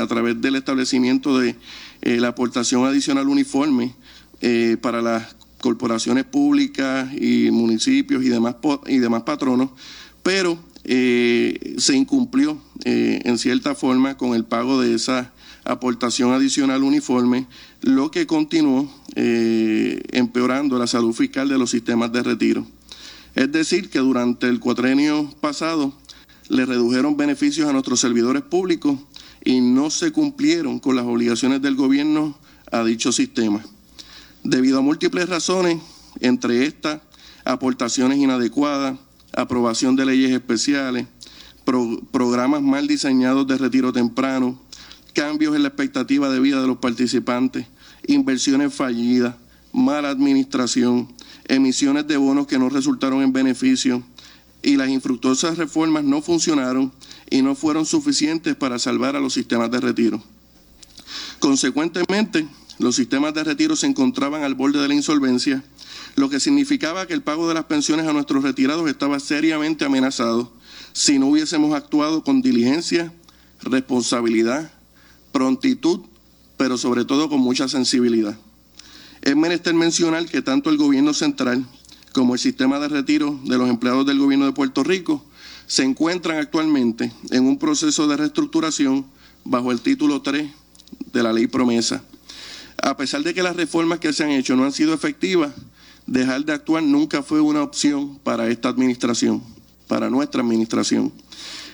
a 0.00 0.06
través 0.06 0.40
del 0.40 0.54
establecimiento 0.54 1.38
de 1.38 1.56
la 2.02 2.28
aportación 2.28 2.84
adicional 2.84 3.28
uniforme 3.28 3.94
para 4.80 5.02
las 5.02 5.36
corporaciones 5.60 6.24
públicas 6.24 7.08
y 7.18 7.50
municipios 7.50 8.24
y 8.24 8.28
demás, 8.28 8.56
y 8.86 8.98
demás 8.98 9.22
patronos 9.22 9.70
pero 10.26 10.58
eh, 10.82 11.76
se 11.78 11.94
incumplió 11.94 12.60
eh, 12.84 13.20
en 13.24 13.38
cierta 13.38 13.76
forma 13.76 14.16
con 14.16 14.34
el 14.34 14.44
pago 14.44 14.80
de 14.80 14.92
esa 14.92 15.32
aportación 15.62 16.32
adicional 16.32 16.82
uniforme, 16.82 17.46
lo 17.82 18.10
que 18.10 18.26
continuó 18.26 18.92
eh, 19.14 20.02
empeorando 20.10 20.80
la 20.80 20.88
salud 20.88 21.12
fiscal 21.12 21.48
de 21.48 21.58
los 21.58 21.70
sistemas 21.70 22.10
de 22.10 22.24
retiro. 22.24 22.66
Es 23.36 23.52
decir, 23.52 23.88
que 23.88 24.00
durante 24.00 24.48
el 24.48 24.58
cuatrenio 24.58 25.32
pasado 25.40 25.94
le 26.48 26.66
redujeron 26.66 27.16
beneficios 27.16 27.68
a 27.68 27.72
nuestros 27.72 28.00
servidores 28.00 28.42
públicos 28.42 28.98
y 29.46 29.60
no 29.60 29.90
se 29.90 30.10
cumplieron 30.10 30.80
con 30.80 30.96
las 30.96 31.06
obligaciones 31.06 31.62
del 31.62 31.76
gobierno 31.76 32.36
a 32.72 32.82
dicho 32.82 33.12
sistema. 33.12 33.64
Debido 34.42 34.80
a 34.80 34.82
múltiples 34.82 35.28
razones, 35.28 35.80
entre 36.18 36.66
estas, 36.66 37.00
aportaciones 37.44 38.18
inadecuadas, 38.18 38.98
aprobación 39.32 39.94
de 39.94 40.04
leyes 40.04 40.32
especiales, 40.32 41.06
programas 42.10 42.60
mal 42.60 42.88
diseñados 42.88 43.46
de 43.46 43.56
retiro 43.56 43.92
temprano, 43.92 44.60
cambios 45.14 45.54
en 45.54 45.62
la 45.62 45.68
expectativa 45.68 46.28
de 46.28 46.40
vida 46.40 46.60
de 46.60 46.66
los 46.66 46.78
participantes, 46.78 47.68
inversiones 48.08 48.74
fallidas, 48.74 49.36
mala 49.72 50.10
administración, 50.10 51.14
emisiones 51.46 52.08
de 52.08 52.16
bonos 52.16 52.48
que 52.48 52.58
no 52.58 52.68
resultaron 52.68 53.22
en 53.22 53.32
beneficio 53.32 54.02
y 54.60 54.76
las 54.76 54.88
infructuosas 54.88 55.56
reformas 55.56 56.02
no 56.02 56.20
funcionaron 56.20 56.92
y 57.30 57.42
no 57.42 57.54
fueron 57.54 57.86
suficientes 57.86 58.54
para 58.56 58.78
salvar 58.78 59.16
a 59.16 59.20
los 59.20 59.34
sistemas 59.34 59.70
de 59.70 59.80
retiro. 59.80 60.22
Consecuentemente, 61.38 62.46
los 62.78 62.94
sistemas 62.96 63.34
de 63.34 63.44
retiro 63.44 63.76
se 63.76 63.86
encontraban 63.86 64.42
al 64.42 64.54
borde 64.54 64.80
de 64.80 64.88
la 64.88 64.94
insolvencia 64.94 65.64
lo 66.16 66.30
que 66.30 66.40
significaba 66.40 67.06
que 67.06 67.12
el 67.12 67.22
pago 67.22 67.46
de 67.46 67.54
las 67.54 67.66
pensiones 67.66 68.06
a 68.06 68.12
nuestros 68.12 68.42
retirados 68.42 68.88
estaba 68.88 69.20
seriamente 69.20 69.84
amenazado 69.84 70.50
si 70.94 71.18
no 71.18 71.26
hubiésemos 71.26 71.74
actuado 71.74 72.24
con 72.24 72.40
diligencia, 72.40 73.12
responsabilidad, 73.60 74.72
prontitud, 75.30 76.00
pero 76.56 76.78
sobre 76.78 77.04
todo 77.04 77.28
con 77.28 77.40
mucha 77.40 77.68
sensibilidad. 77.68 78.36
Es 79.20 79.36
menester 79.36 79.74
mencionar 79.74 80.24
que 80.26 80.40
tanto 80.40 80.70
el 80.70 80.78
gobierno 80.78 81.12
central 81.12 81.66
como 82.12 82.32
el 82.32 82.40
sistema 82.40 82.78
de 82.78 82.88
retiro 82.88 83.38
de 83.44 83.58
los 83.58 83.68
empleados 83.68 84.06
del 84.06 84.18
gobierno 84.18 84.46
de 84.46 84.52
Puerto 84.52 84.82
Rico 84.84 85.22
se 85.66 85.82
encuentran 85.82 86.38
actualmente 86.38 87.12
en 87.30 87.46
un 87.46 87.58
proceso 87.58 88.06
de 88.06 88.16
reestructuración 88.16 89.04
bajo 89.44 89.72
el 89.72 89.80
título 89.80 90.22
3 90.22 90.50
de 91.12 91.22
la 91.22 91.32
ley 91.32 91.46
promesa. 91.46 92.02
A 92.82 92.96
pesar 92.96 93.22
de 93.22 93.34
que 93.34 93.42
las 93.42 93.56
reformas 93.56 93.98
que 93.98 94.12
se 94.12 94.24
han 94.24 94.30
hecho 94.30 94.54
no 94.54 94.64
han 94.64 94.72
sido 94.72 94.94
efectivas, 94.94 95.52
dejar 96.06 96.44
de 96.44 96.52
actuar 96.52 96.82
nunca 96.82 97.22
fue 97.22 97.40
una 97.40 97.62
opción 97.62 98.18
para 98.22 98.48
esta 98.48 98.68
administración, 98.68 99.42
para 99.88 100.10
nuestra 100.10 100.42
administración. 100.42 101.12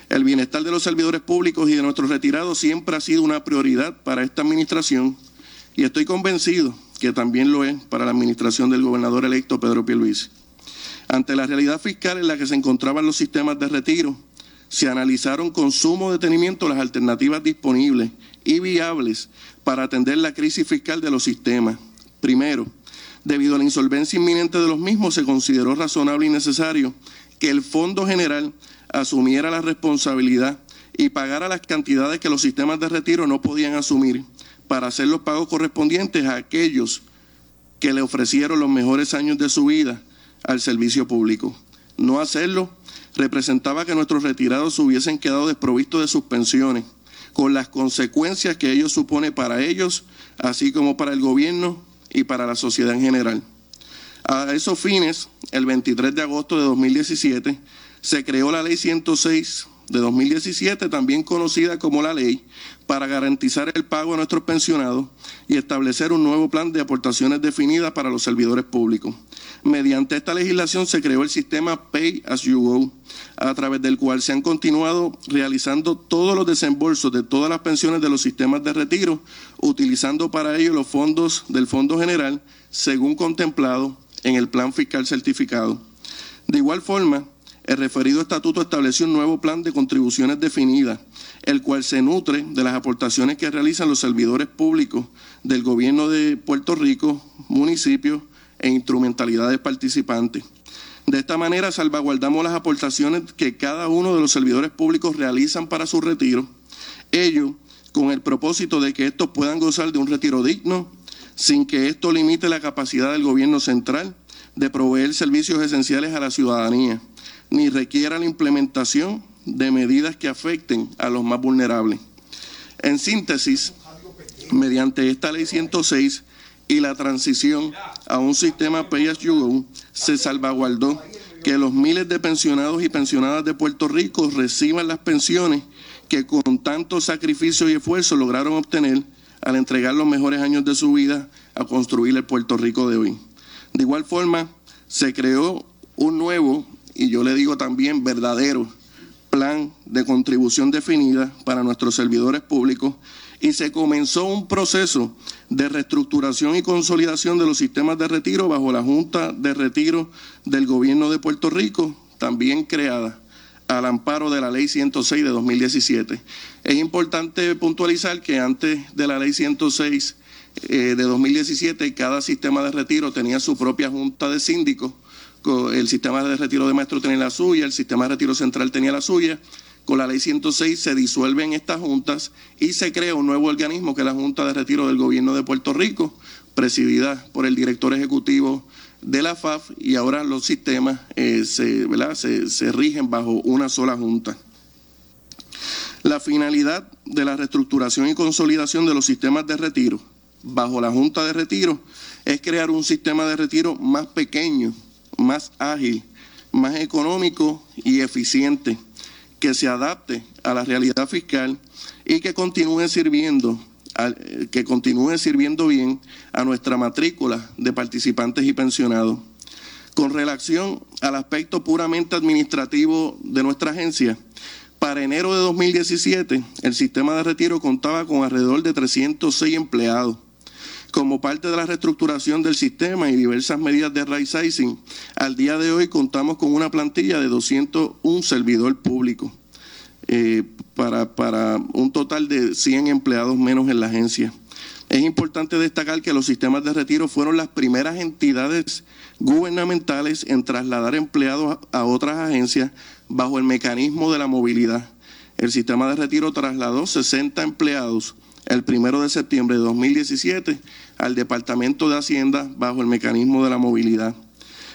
El 0.08 0.24
bienestar 0.24 0.62
de 0.62 0.70
los 0.70 0.82
servidores 0.82 1.20
públicos 1.20 1.68
y 1.68 1.74
de 1.74 1.82
nuestros 1.82 2.10
retirados 2.10 2.58
siempre 2.58 2.96
ha 2.96 3.00
sido 3.00 3.22
una 3.22 3.44
prioridad 3.44 3.96
para 4.02 4.22
esta 4.22 4.42
administración 4.42 5.16
y 5.74 5.84
estoy 5.84 6.04
convencido 6.04 6.74
que 7.00 7.12
también 7.12 7.50
lo 7.50 7.64
es 7.64 7.82
para 7.84 8.04
la 8.04 8.10
administración 8.10 8.70
del 8.70 8.82
gobernador 8.82 9.24
electo 9.24 9.58
Pedro 9.58 9.84
Pierluisi. 9.84 10.28
Ante 11.12 11.36
la 11.36 11.46
realidad 11.46 11.78
fiscal 11.78 12.16
en 12.16 12.26
la 12.26 12.38
que 12.38 12.46
se 12.46 12.54
encontraban 12.54 13.04
los 13.04 13.16
sistemas 13.16 13.58
de 13.58 13.68
retiro, 13.68 14.16
se 14.70 14.88
analizaron 14.88 15.50
con 15.50 15.70
sumo 15.70 16.10
detenimiento 16.10 16.70
las 16.70 16.78
alternativas 16.78 17.42
disponibles 17.42 18.10
y 18.44 18.60
viables 18.60 19.28
para 19.62 19.82
atender 19.82 20.16
la 20.16 20.32
crisis 20.32 20.66
fiscal 20.66 21.02
de 21.02 21.10
los 21.10 21.22
sistemas. 21.22 21.76
Primero, 22.22 22.66
Debido 23.24 23.54
a 23.54 23.58
la 23.58 23.64
insolvencia 23.64 24.18
inminente 24.18 24.58
de 24.58 24.66
los 24.66 24.78
mismos, 24.78 25.14
se 25.14 25.24
consideró 25.24 25.74
razonable 25.74 26.26
y 26.26 26.28
necesario 26.30 26.92
que 27.38 27.50
el 27.50 27.62
Fondo 27.62 28.06
General 28.06 28.52
asumiera 28.92 29.50
la 29.50 29.60
responsabilidad 29.60 30.58
y 30.96 31.10
pagara 31.10 31.48
las 31.48 31.60
cantidades 31.60 32.20
que 32.20 32.28
los 32.28 32.42
sistemas 32.42 32.80
de 32.80 32.88
retiro 32.88 33.26
no 33.26 33.40
podían 33.40 33.74
asumir 33.74 34.24
para 34.66 34.88
hacer 34.88 35.08
los 35.08 35.20
pagos 35.20 35.46
correspondientes 35.46 36.24
a 36.24 36.34
aquellos 36.34 37.02
que 37.78 37.92
le 37.92 38.02
ofrecieron 38.02 38.58
los 38.58 38.68
mejores 38.68 39.14
años 39.14 39.38
de 39.38 39.48
su 39.48 39.66
vida 39.66 40.02
al 40.44 40.60
servicio 40.60 41.06
público. 41.06 41.56
No 41.96 42.20
hacerlo 42.20 42.70
representaba 43.14 43.84
que 43.84 43.94
nuestros 43.94 44.22
retirados 44.22 44.78
hubiesen 44.78 45.18
quedado 45.18 45.46
desprovistos 45.46 46.00
de 46.00 46.08
sus 46.08 46.24
pensiones, 46.24 46.84
con 47.32 47.54
las 47.54 47.68
consecuencias 47.68 48.56
que 48.56 48.72
ello 48.72 48.88
supone 48.88 49.32
para 49.32 49.62
ellos, 49.62 50.04
así 50.38 50.72
como 50.72 50.96
para 50.96 51.12
el 51.12 51.20
gobierno 51.20 51.82
y 52.10 52.24
para 52.24 52.46
la 52.46 52.56
sociedad 52.56 52.94
en 52.94 53.00
general. 53.00 53.42
A 54.24 54.52
esos 54.52 54.78
fines, 54.78 55.28
el 55.50 55.66
23 55.66 56.14
de 56.14 56.22
agosto 56.22 56.56
de 56.56 56.64
2017, 56.64 57.58
se 58.00 58.24
creó 58.24 58.52
la 58.52 58.62
Ley 58.62 58.76
106 58.76 59.66
de 59.88 59.98
2017, 59.98 60.88
también 60.88 61.22
conocida 61.22 61.78
como 61.78 62.02
la 62.02 62.14
ley, 62.14 62.44
para 62.86 63.06
garantizar 63.06 63.70
el 63.74 63.84
pago 63.84 64.14
a 64.14 64.16
nuestros 64.16 64.44
pensionados 64.44 65.06
y 65.48 65.56
establecer 65.56 66.12
un 66.12 66.24
nuevo 66.24 66.48
plan 66.48 66.72
de 66.72 66.80
aportaciones 66.80 67.42
definidas 67.42 67.92
para 67.92 68.10
los 68.10 68.22
servidores 68.22 68.64
públicos. 68.64 69.14
Mediante 69.64 70.16
esta 70.16 70.34
legislación 70.34 70.88
se 70.88 71.00
creó 71.00 71.22
el 71.22 71.28
sistema 71.28 71.90
Pay 71.92 72.22
as 72.26 72.42
You 72.42 72.60
Go, 72.60 72.92
a 73.36 73.54
través 73.54 73.80
del 73.80 73.96
cual 73.96 74.20
se 74.20 74.32
han 74.32 74.42
continuado 74.42 75.16
realizando 75.28 75.96
todos 75.96 76.34
los 76.34 76.46
desembolsos 76.46 77.12
de 77.12 77.22
todas 77.22 77.48
las 77.48 77.60
pensiones 77.60 78.00
de 78.00 78.08
los 78.08 78.22
sistemas 78.22 78.64
de 78.64 78.72
retiro, 78.72 79.22
utilizando 79.60 80.32
para 80.32 80.58
ello 80.58 80.72
los 80.72 80.88
fondos 80.88 81.44
del 81.48 81.68
Fondo 81.68 81.96
General, 81.96 82.42
según 82.70 83.14
contemplado 83.14 83.96
en 84.24 84.34
el 84.34 84.48
Plan 84.48 84.72
Fiscal 84.72 85.06
Certificado. 85.06 85.80
De 86.48 86.58
igual 86.58 86.82
forma, 86.82 87.24
el 87.64 87.76
referido 87.76 88.20
estatuto 88.20 88.62
estableció 88.62 89.06
un 89.06 89.12
nuevo 89.12 89.40
plan 89.40 89.62
de 89.62 89.72
contribuciones 89.72 90.40
definidas, 90.40 90.98
el 91.44 91.62
cual 91.62 91.84
se 91.84 92.02
nutre 92.02 92.44
de 92.48 92.64
las 92.64 92.74
aportaciones 92.74 93.36
que 93.36 93.48
realizan 93.48 93.88
los 93.88 94.00
servidores 94.00 94.48
públicos 94.48 95.06
del 95.44 95.62
gobierno 95.62 96.08
de 96.08 96.36
Puerto 96.36 96.74
Rico, 96.74 97.24
municipios 97.48 98.22
e 98.62 98.68
instrumentalidades 98.68 99.58
participantes. 99.58 100.44
De 101.06 101.18
esta 101.18 101.36
manera 101.36 101.72
salvaguardamos 101.72 102.44
las 102.44 102.54
aportaciones 102.54 103.32
que 103.32 103.56
cada 103.56 103.88
uno 103.88 104.14
de 104.14 104.20
los 104.20 104.32
servidores 104.32 104.70
públicos 104.70 105.16
realizan 105.16 105.66
para 105.66 105.86
su 105.86 106.00
retiro, 106.00 106.48
ello 107.10 107.54
con 107.92 108.10
el 108.10 108.22
propósito 108.22 108.80
de 108.80 108.94
que 108.94 109.06
estos 109.06 109.28
puedan 109.28 109.58
gozar 109.58 109.92
de 109.92 109.98
un 109.98 110.06
retiro 110.06 110.42
digno, 110.42 110.90
sin 111.34 111.66
que 111.66 111.88
esto 111.88 112.12
limite 112.12 112.48
la 112.48 112.60
capacidad 112.60 113.12
del 113.12 113.22
gobierno 113.22 113.60
central 113.60 114.14
de 114.56 114.70
proveer 114.70 115.12
servicios 115.12 115.62
esenciales 115.62 116.14
a 116.14 116.20
la 116.20 116.30
ciudadanía 116.30 117.00
ni 117.52 117.68
requiera 117.68 118.18
la 118.18 118.24
implementación 118.24 119.22
de 119.44 119.70
medidas 119.70 120.16
que 120.16 120.28
afecten 120.28 120.88
a 120.98 121.10
los 121.10 121.22
más 121.22 121.40
vulnerables. 121.40 122.00
En 122.80 122.98
síntesis, 122.98 123.74
mediante 124.50 125.10
esta 125.10 125.30
ley 125.30 125.44
106 125.44 126.24
y 126.68 126.80
la 126.80 126.94
transición 126.94 127.72
a 128.06 128.18
un 128.18 128.34
sistema 128.34 128.88
Pay 128.88 129.08
as 129.08 129.18
you 129.18 129.34
go, 129.34 129.64
se 129.92 130.16
salvaguardó 130.16 131.02
que 131.42 131.58
los 131.58 131.72
miles 131.72 132.08
de 132.08 132.20
pensionados 132.20 132.82
y 132.82 132.88
pensionadas 132.88 133.44
de 133.44 133.54
Puerto 133.54 133.88
Rico 133.88 134.30
reciban 134.30 134.88
las 134.88 134.98
pensiones 134.98 135.62
que 136.08 136.26
con 136.26 136.58
tanto 136.62 137.00
sacrificio 137.00 137.68
y 137.68 137.72
esfuerzo 137.72 138.16
lograron 138.16 138.54
obtener 138.54 139.02
al 139.40 139.56
entregar 139.56 139.94
los 139.94 140.06
mejores 140.06 140.40
años 140.40 140.64
de 140.64 140.74
su 140.74 140.92
vida 140.92 141.28
a 141.54 141.64
construir 141.64 142.16
el 142.16 142.24
Puerto 142.24 142.56
Rico 142.56 142.88
de 142.88 142.96
hoy. 142.96 143.18
De 143.72 143.82
igual 143.82 144.04
forma, 144.04 144.48
se 144.86 145.12
creó 145.12 145.64
un 145.96 146.18
nuevo, 146.18 146.66
y 146.94 147.08
yo 147.08 147.24
le 147.24 147.34
digo 147.34 147.56
también 147.56 148.04
verdadero, 148.04 148.68
plan 149.30 149.72
de 149.86 150.04
contribución 150.04 150.70
definida 150.70 151.32
para 151.44 151.62
nuestros 151.62 151.94
servidores 151.94 152.42
públicos 152.42 152.94
y 153.42 153.52
se 153.54 153.72
comenzó 153.72 154.24
un 154.24 154.46
proceso 154.46 155.14
de 155.50 155.68
reestructuración 155.68 156.54
y 156.54 156.62
consolidación 156.62 157.38
de 157.38 157.44
los 157.44 157.58
sistemas 157.58 157.98
de 157.98 158.06
retiro 158.06 158.46
bajo 158.46 158.70
la 158.70 158.82
Junta 158.82 159.32
de 159.32 159.52
Retiro 159.52 160.08
del 160.44 160.64
Gobierno 160.64 161.10
de 161.10 161.18
Puerto 161.18 161.50
Rico, 161.50 161.94
también 162.18 162.64
creada 162.64 163.18
al 163.66 163.84
amparo 163.86 164.30
de 164.30 164.40
la 164.40 164.48
Ley 164.48 164.68
106 164.68 165.24
de 165.24 165.30
2017. 165.30 166.22
Es 166.62 166.74
importante 166.76 167.56
puntualizar 167.56 168.22
que 168.22 168.38
antes 168.38 168.78
de 168.94 169.06
la 169.08 169.18
Ley 169.18 169.32
106 169.32 170.14
eh, 170.68 170.94
de 170.96 171.02
2017 171.02 171.94
cada 171.94 172.22
sistema 172.22 172.62
de 172.62 172.70
retiro 172.70 173.12
tenía 173.12 173.40
su 173.40 173.56
propia 173.56 173.90
junta 173.90 174.30
de 174.30 174.38
síndicos 174.38 174.92
el 175.72 175.88
sistema 175.88 176.22
de 176.22 176.36
retiro 176.36 176.68
de 176.68 176.74
maestros 176.74 177.02
tenía 177.02 177.16
la 177.16 177.30
suya, 177.30 177.64
el 177.64 177.72
sistema 177.72 178.04
de 178.04 178.10
retiro 178.10 178.34
central 178.34 178.70
tenía 178.70 178.92
la 178.92 179.00
suya. 179.00 179.38
Con 179.84 179.98
la 179.98 180.06
ley 180.06 180.20
106 180.20 180.78
se 180.78 180.94
disuelven 180.94 181.52
estas 181.52 181.80
juntas 181.80 182.30
y 182.60 182.72
se 182.72 182.92
crea 182.92 183.14
un 183.14 183.26
nuevo 183.26 183.48
organismo 183.48 183.94
que 183.94 184.02
es 184.02 184.06
la 184.06 184.12
Junta 184.12 184.44
de 184.44 184.52
Retiro 184.52 184.86
del 184.86 184.96
Gobierno 184.96 185.34
de 185.34 185.42
Puerto 185.42 185.72
Rico, 185.72 186.14
presidida 186.54 187.26
por 187.32 187.46
el 187.46 187.56
director 187.56 187.92
ejecutivo 187.92 188.64
de 189.00 189.22
la 189.22 189.34
FAF 189.34 189.70
y 189.78 189.96
ahora 189.96 190.22
los 190.22 190.44
sistemas 190.44 191.00
eh, 191.16 191.44
se, 191.44 192.72
rigen 192.72 193.10
bajo 193.10 193.32
una 193.44 193.68
sola 193.68 193.96
junta. 193.96 194.36
La 196.02 196.20
finalidad 196.20 196.88
de 197.04 197.24
la 197.24 197.36
reestructuración 197.36 198.08
y 198.08 198.14
consolidación 198.14 198.86
de 198.86 198.94
los 198.94 199.04
sistemas 199.04 199.46
de 199.46 199.56
retiro 199.56 200.00
bajo 200.42 200.80
la 200.80 200.90
Junta 200.90 201.24
de 201.24 201.32
Retiro 201.32 201.80
es 202.24 202.40
crear 202.40 202.70
un 202.70 202.82
sistema 202.82 203.26
de 203.26 203.36
retiro 203.36 203.76
más 203.76 204.06
pequeño, 204.08 204.74
más 205.16 205.52
ágil, 205.58 206.02
más 206.50 206.76
económico 206.76 207.62
y 207.76 208.00
eficiente, 208.00 208.76
que 209.42 209.54
se 209.54 209.66
adapte 209.66 210.22
a 210.44 210.54
la 210.54 210.64
realidad 210.64 211.08
fiscal 211.08 211.58
y 212.04 212.20
que 212.20 212.32
continúe 212.32 212.86
sirviendo 212.86 213.58
que 214.52 214.62
continúe 214.62 215.18
sirviendo 215.18 215.66
bien 215.66 216.00
a 216.32 216.44
nuestra 216.44 216.76
matrícula 216.76 217.50
de 217.58 217.72
participantes 217.72 218.44
y 218.44 218.52
pensionados. 218.52 219.18
Con 219.94 220.14
relación 220.14 220.80
al 221.00 221.16
aspecto 221.16 221.64
puramente 221.64 222.14
administrativo 222.14 223.18
de 223.24 223.42
nuestra 223.42 223.72
agencia, 223.72 224.16
para 224.78 225.02
enero 225.02 225.34
de 225.34 225.40
2017 225.40 226.44
el 226.62 226.74
sistema 226.74 227.14
de 227.16 227.24
retiro 227.24 227.58
contaba 227.58 228.06
con 228.06 228.22
alrededor 228.22 228.62
de 228.62 228.72
306 228.72 229.56
empleados 229.56 230.18
como 230.92 231.20
parte 231.20 231.48
de 231.48 231.56
la 231.56 231.66
reestructuración 231.66 232.42
del 232.42 232.54
sistema 232.54 233.10
y 233.10 233.16
diversas 233.16 233.58
medidas 233.58 233.92
de 233.92 234.04
right 234.04 234.26
sizing, 234.26 234.78
al 235.16 235.34
día 235.34 235.58
de 235.58 235.72
hoy 235.72 235.88
contamos 235.88 236.36
con 236.36 236.52
una 236.52 236.70
plantilla 236.70 237.18
de 237.18 237.28
201 237.28 238.22
servidor 238.22 238.78
público 238.80 239.32
eh, 240.06 240.44
para, 240.74 241.16
para 241.16 241.56
un 241.72 241.90
total 241.90 242.28
de 242.28 242.54
100 242.54 242.88
empleados 242.88 243.36
menos 243.36 243.68
en 243.70 243.80
la 243.80 243.86
agencia. 243.86 244.32
Es 244.90 245.00
importante 245.00 245.56
destacar 245.58 246.02
que 246.02 246.12
los 246.12 246.26
sistemas 246.26 246.62
de 246.62 246.74
retiro 246.74 247.08
fueron 247.08 247.38
las 247.38 247.48
primeras 247.48 247.96
entidades 247.96 248.84
gubernamentales 249.18 250.26
en 250.28 250.44
trasladar 250.44 250.94
empleados 250.94 251.58
a 251.72 251.84
otras 251.84 252.18
agencias 252.18 252.70
bajo 253.08 253.38
el 253.38 253.44
mecanismo 253.44 254.12
de 254.12 254.18
la 254.18 254.26
movilidad. 254.26 254.90
El 255.38 255.50
sistema 255.50 255.88
de 255.88 255.96
retiro 255.96 256.32
trasladó 256.32 256.86
60 256.86 257.42
empleados 257.42 258.14
el 258.46 258.64
primero 258.64 259.00
de 259.00 259.08
septiembre 259.08 259.56
de 259.56 259.62
2017 259.62 260.58
al 260.98 261.14
Departamento 261.14 261.88
de 261.88 261.98
Hacienda 261.98 262.48
bajo 262.56 262.80
el 262.80 262.86
mecanismo 262.86 263.44
de 263.44 263.50
la 263.50 263.58
movilidad. 263.58 264.14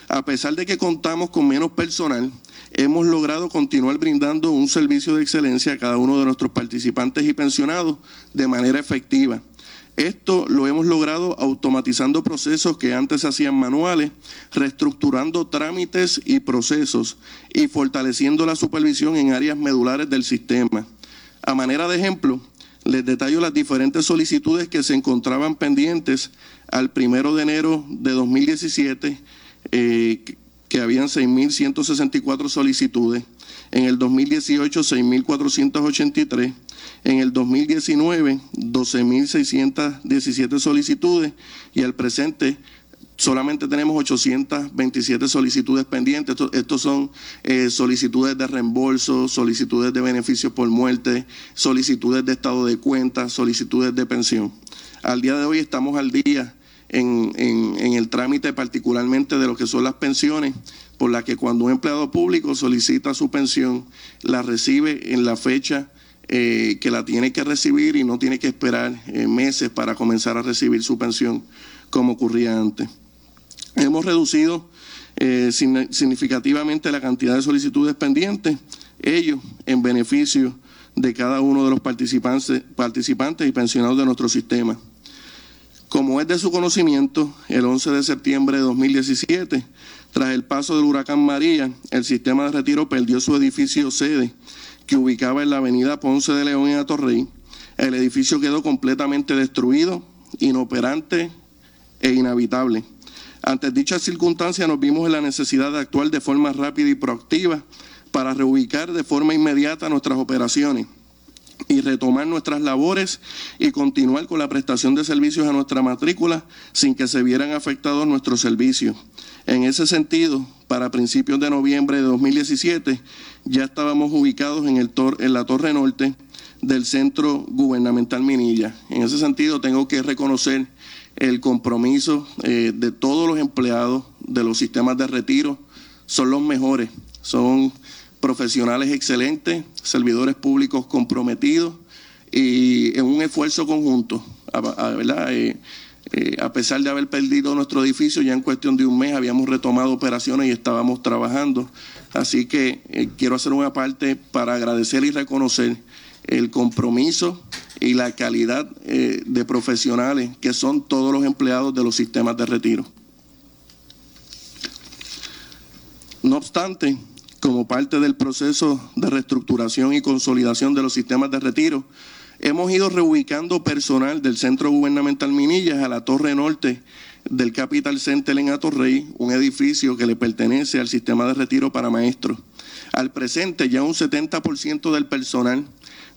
A 0.09 0.23
pesar 0.23 0.55
de 0.55 0.65
que 0.65 0.77
contamos 0.77 1.29
con 1.29 1.47
menos 1.47 1.71
personal, 1.71 2.31
hemos 2.71 3.05
logrado 3.05 3.49
continuar 3.49 3.97
brindando 3.97 4.51
un 4.51 4.67
servicio 4.67 5.15
de 5.15 5.23
excelencia 5.23 5.73
a 5.73 5.77
cada 5.77 5.97
uno 5.97 6.17
de 6.19 6.25
nuestros 6.25 6.51
participantes 6.51 7.25
y 7.25 7.33
pensionados 7.33 7.97
de 8.33 8.47
manera 8.47 8.79
efectiva. 8.79 9.41
Esto 9.97 10.45
lo 10.47 10.67
hemos 10.67 10.85
logrado 10.85 11.35
automatizando 11.39 12.23
procesos 12.23 12.77
que 12.77 12.93
antes 12.93 13.21
se 13.21 13.27
hacían 13.27 13.55
manuales, 13.55 14.11
reestructurando 14.53 15.47
trámites 15.47 16.21
y 16.23 16.39
procesos 16.39 17.17
y 17.51 17.67
fortaleciendo 17.67 18.45
la 18.45 18.55
supervisión 18.55 19.17
en 19.17 19.33
áreas 19.33 19.57
medulares 19.57 20.07
del 20.07 20.23
sistema. 20.23 20.85
A 21.41 21.55
manera 21.55 21.87
de 21.87 21.97
ejemplo, 21.97 22.39
les 22.87 23.05
detallo 23.05 23.39
las 23.41 23.53
diferentes 23.53 24.05
solicitudes 24.05 24.69
que 24.69 24.81
se 24.81 24.93
encontraban 24.93 25.55
pendientes 25.55 26.31
al 26.71 26.91
primero 26.91 27.35
de 27.35 27.43
enero 27.43 27.85
de 27.89 28.11
2017, 28.11 29.19
eh, 29.71 30.23
que 30.69 30.79
habían 30.79 31.07
6.164 31.07 32.47
solicitudes. 32.49 33.23
En 33.71 33.83
el 33.83 33.99
2018, 33.99 34.79
6.483. 34.81 36.53
En 37.03 37.19
el 37.19 37.33
2019, 37.33 38.39
12.617 38.53 40.59
solicitudes. 40.59 41.33
Y 41.73 41.83
al 41.83 41.93
presente, 41.93 42.55
solamente 43.17 43.67
tenemos 43.67 43.97
827 43.97 45.27
solicitudes 45.27 45.85
pendientes. 45.85 46.35
Estos, 46.53 46.81
son 46.81 47.11
eh, 47.43 47.69
solicitudes 47.69 48.37
de 48.37 48.47
reembolso, 48.47 49.27
solicitudes 49.27 49.91
de 49.91 50.01
beneficios 50.01 50.53
por 50.53 50.69
muerte, 50.69 51.25
solicitudes 51.53 52.23
de 52.23 52.33
estado 52.33 52.65
de 52.65 52.77
cuenta, 52.77 53.27
solicitudes 53.27 53.93
de 53.93 54.05
pensión. 54.05 54.53
Al 55.03 55.21
día 55.21 55.35
de 55.35 55.45
hoy 55.45 55.59
estamos 55.59 55.97
al 55.97 56.11
día 56.11 56.55
en, 56.89 57.33
el 57.93 58.09
trámite 58.09 58.53
particularmente 58.53 59.37
de 59.37 59.47
lo 59.47 59.55
que 59.55 59.67
son 59.67 59.83
las 59.83 59.95
pensiones, 59.95 60.53
por 60.97 61.11
la 61.11 61.23
que 61.23 61.35
cuando 61.35 61.65
un 61.65 61.71
empleado 61.71 62.11
público 62.11 62.55
solicita 62.55 63.13
su 63.13 63.29
pensión, 63.29 63.85
la 64.21 64.41
recibe 64.41 65.13
en 65.13 65.25
la 65.25 65.35
fecha 65.35 65.89
eh, 66.27 66.77
que 66.81 66.91
la 66.91 67.05
tiene 67.05 67.31
que 67.31 67.43
recibir 67.43 67.95
y 67.95 68.03
no 68.03 68.19
tiene 68.19 68.39
que 68.39 68.47
esperar 68.47 69.01
eh, 69.07 69.27
meses 69.27 69.69
para 69.69 69.95
comenzar 69.95 70.37
a 70.37 70.41
recibir 70.41 70.83
su 70.83 70.97
pensión 70.97 71.43
como 71.89 72.13
ocurría 72.13 72.59
antes. 72.59 72.89
Hemos 73.77 74.05
reducido 74.05 74.67
eh, 75.17 75.51
significativamente 75.51 76.91
la 76.91 76.99
cantidad 76.99 77.35
de 77.35 77.41
solicitudes 77.41 77.95
pendientes, 77.95 78.57
ellos 79.01 79.39
en 79.65 79.81
beneficio 79.83 80.55
de 80.95 81.13
cada 81.13 81.41
uno 81.41 81.63
de 81.63 81.69
los 81.69 81.79
participantes, 81.79 82.63
participantes 82.75 83.47
y 83.47 83.51
pensionados 83.51 83.97
de 83.97 84.05
nuestro 84.05 84.29
sistema. 84.29 84.79
Como 85.89 86.19
es 86.19 86.27
de 86.27 86.39
su 86.39 86.51
conocimiento, 86.51 87.33
el 87.47 87.65
11 87.65 87.91
de 87.91 88.03
septiembre 88.03 88.57
de 88.57 88.63
2017, 88.63 89.63
tras 90.11 90.29
el 90.31 90.43
paso 90.43 90.75
del 90.75 90.85
huracán 90.85 91.19
María, 91.19 91.71
el 91.91 92.03
sistema 92.03 92.45
de 92.45 92.51
retiro 92.51 92.89
perdió 92.89 93.21
su 93.21 93.35
edificio 93.35 93.91
sede, 93.91 94.33
que 94.87 94.97
ubicaba 94.97 95.43
en 95.43 95.51
la 95.51 95.57
avenida 95.57 95.99
Ponce 95.99 96.33
de 96.33 96.45
León 96.45 96.67
en 96.67 96.79
Atorrey. 96.79 97.27
El 97.77 97.93
edificio 97.93 98.39
quedó 98.39 98.63
completamente 98.63 99.35
destruido, 99.35 100.03
inoperante 100.39 101.29
e 102.01 102.13
inhabitable. 102.13 102.83
Ante 103.47 103.71
dicha 103.71 103.97
circunstancia 103.97 104.67
nos 104.67 104.77
vimos 104.77 105.05
en 105.05 105.13
la 105.13 105.21
necesidad 105.21 105.71
de 105.71 105.79
actuar 105.79 106.11
de 106.11 106.19
forma 106.19 106.51
rápida 106.51 106.89
y 106.89 106.95
proactiva 106.95 107.63
para 108.11 108.33
reubicar 108.33 108.91
de 108.91 109.05
forma 109.05 109.33
inmediata 109.33 109.87
nuestras 109.87 110.17
operaciones 110.17 110.85
y 111.69 111.79
retomar 111.79 112.27
nuestras 112.27 112.59
labores 112.59 113.21
y 113.57 113.71
continuar 113.71 114.27
con 114.27 114.39
la 114.39 114.49
prestación 114.49 114.95
de 114.95 115.05
servicios 115.05 115.47
a 115.47 115.53
nuestra 115.53 115.81
matrícula 115.81 116.43
sin 116.73 116.93
que 116.93 117.07
se 117.07 117.23
vieran 117.23 117.53
afectados 117.53 118.05
nuestros 118.05 118.41
servicios. 118.41 118.97
En 119.45 119.63
ese 119.63 119.87
sentido, 119.87 120.45
para 120.67 120.91
principios 120.91 121.39
de 121.39 121.49
noviembre 121.49 122.01
de 122.01 122.03
2017 122.03 122.99
ya 123.45 123.63
estábamos 123.63 124.11
ubicados 124.11 124.67
en, 124.67 124.75
el 124.75 124.91
en 125.19 125.33
la 125.33 125.45
Torre 125.45 125.71
Norte 125.71 126.15
del 126.61 126.85
Centro 126.85 127.45
Gubernamental 127.47 128.23
Minilla. 128.23 128.75
En 128.89 129.03
ese 129.03 129.17
sentido, 129.17 129.61
tengo 129.61 129.87
que 129.87 130.01
reconocer 130.01 130.67
el 131.17 131.39
compromiso 131.39 132.27
eh, 132.43 132.71
de 132.73 132.91
todos 132.91 133.27
los 133.27 133.39
empleados 133.39 134.03
de 134.19 134.43
los 134.43 134.57
sistemas 134.57 134.97
de 134.97 135.07
retiro. 135.07 135.57
Son 136.05 136.29
los 136.29 136.41
mejores, 136.41 136.89
son 137.21 137.73
profesionales 138.19 138.91
excelentes, 138.91 139.63
servidores 139.83 140.35
públicos 140.35 140.85
comprometidos 140.85 141.73
y 142.31 142.97
en 142.97 143.05
un 143.05 143.21
esfuerzo 143.21 143.67
conjunto, 143.67 144.23
¿verdad? 144.53 145.33
Eh, 145.33 145.57
Eh, 146.13 146.37
a 146.39 146.53
pesar 146.53 146.79
de 146.79 146.89
haber 146.89 147.09
perdido 147.09 147.53
nuestro 147.53 147.83
edificio, 147.83 148.21
ya 148.21 148.31
en 148.31 148.41
cuestión 148.41 148.77
de 148.77 148.85
un 148.85 148.97
mes 148.97 149.13
habíamos 149.13 149.49
retomado 149.49 149.91
operaciones 149.91 150.47
y 150.47 150.51
estábamos 150.51 151.03
trabajando. 151.03 151.69
Así 152.13 152.45
que 152.45 153.09
quiero 153.17 153.35
hacer 153.35 153.51
una 153.51 153.73
parte 153.73 154.15
para 154.15 154.55
agradecer 154.55 155.03
y 155.03 155.11
reconocer 155.11 155.75
el 156.25 156.49
compromiso 156.49 157.43
y 157.79 157.93
la 157.93 158.15
calidad 158.15 158.67
eh, 158.85 159.21
de 159.25 159.45
profesionales 159.45 160.31
que 160.41 160.53
son 160.53 160.81
todos 160.81 161.13
los 161.13 161.25
empleados 161.25 161.73
de 161.73 161.83
los 161.83 161.95
sistemas 161.95 162.37
de 162.37 162.45
retiro. 162.45 162.85
No 166.23 166.37
obstante, 166.37 166.97
como 167.39 167.67
parte 167.67 167.99
del 167.99 168.15
proceso 168.15 168.91
de 168.95 169.09
reestructuración 169.09 169.93
y 169.93 170.01
consolidación 170.01 170.73
de 170.73 170.81
los 170.81 170.93
sistemas 170.93 171.31
de 171.31 171.39
retiro, 171.39 171.85
hemos 172.39 172.71
ido 172.71 172.89
reubicando 172.89 173.63
personal 173.63 174.21
del 174.21 174.37
Centro 174.37 174.69
Gubernamental 174.69 175.31
Minillas 175.31 175.83
a 175.83 175.87
la 175.87 176.03
Torre 176.03 176.35
Norte 176.35 176.81
del 177.29 177.53
Capital 177.53 177.99
Center 177.99 178.37
en 178.37 178.49
Atorrey, 178.49 179.07
un 179.17 179.31
edificio 179.31 179.97
que 179.97 180.05
le 180.05 180.15
pertenece 180.15 180.79
al 180.79 180.87
sistema 180.87 181.25
de 181.25 181.33
retiro 181.33 181.71
para 181.71 181.89
maestros. 181.89 182.39
Al 182.93 183.11
presente, 183.11 183.69
ya 183.69 183.83
un 183.83 183.93
70% 183.93 184.91
del 184.91 185.05
personal 185.05 185.65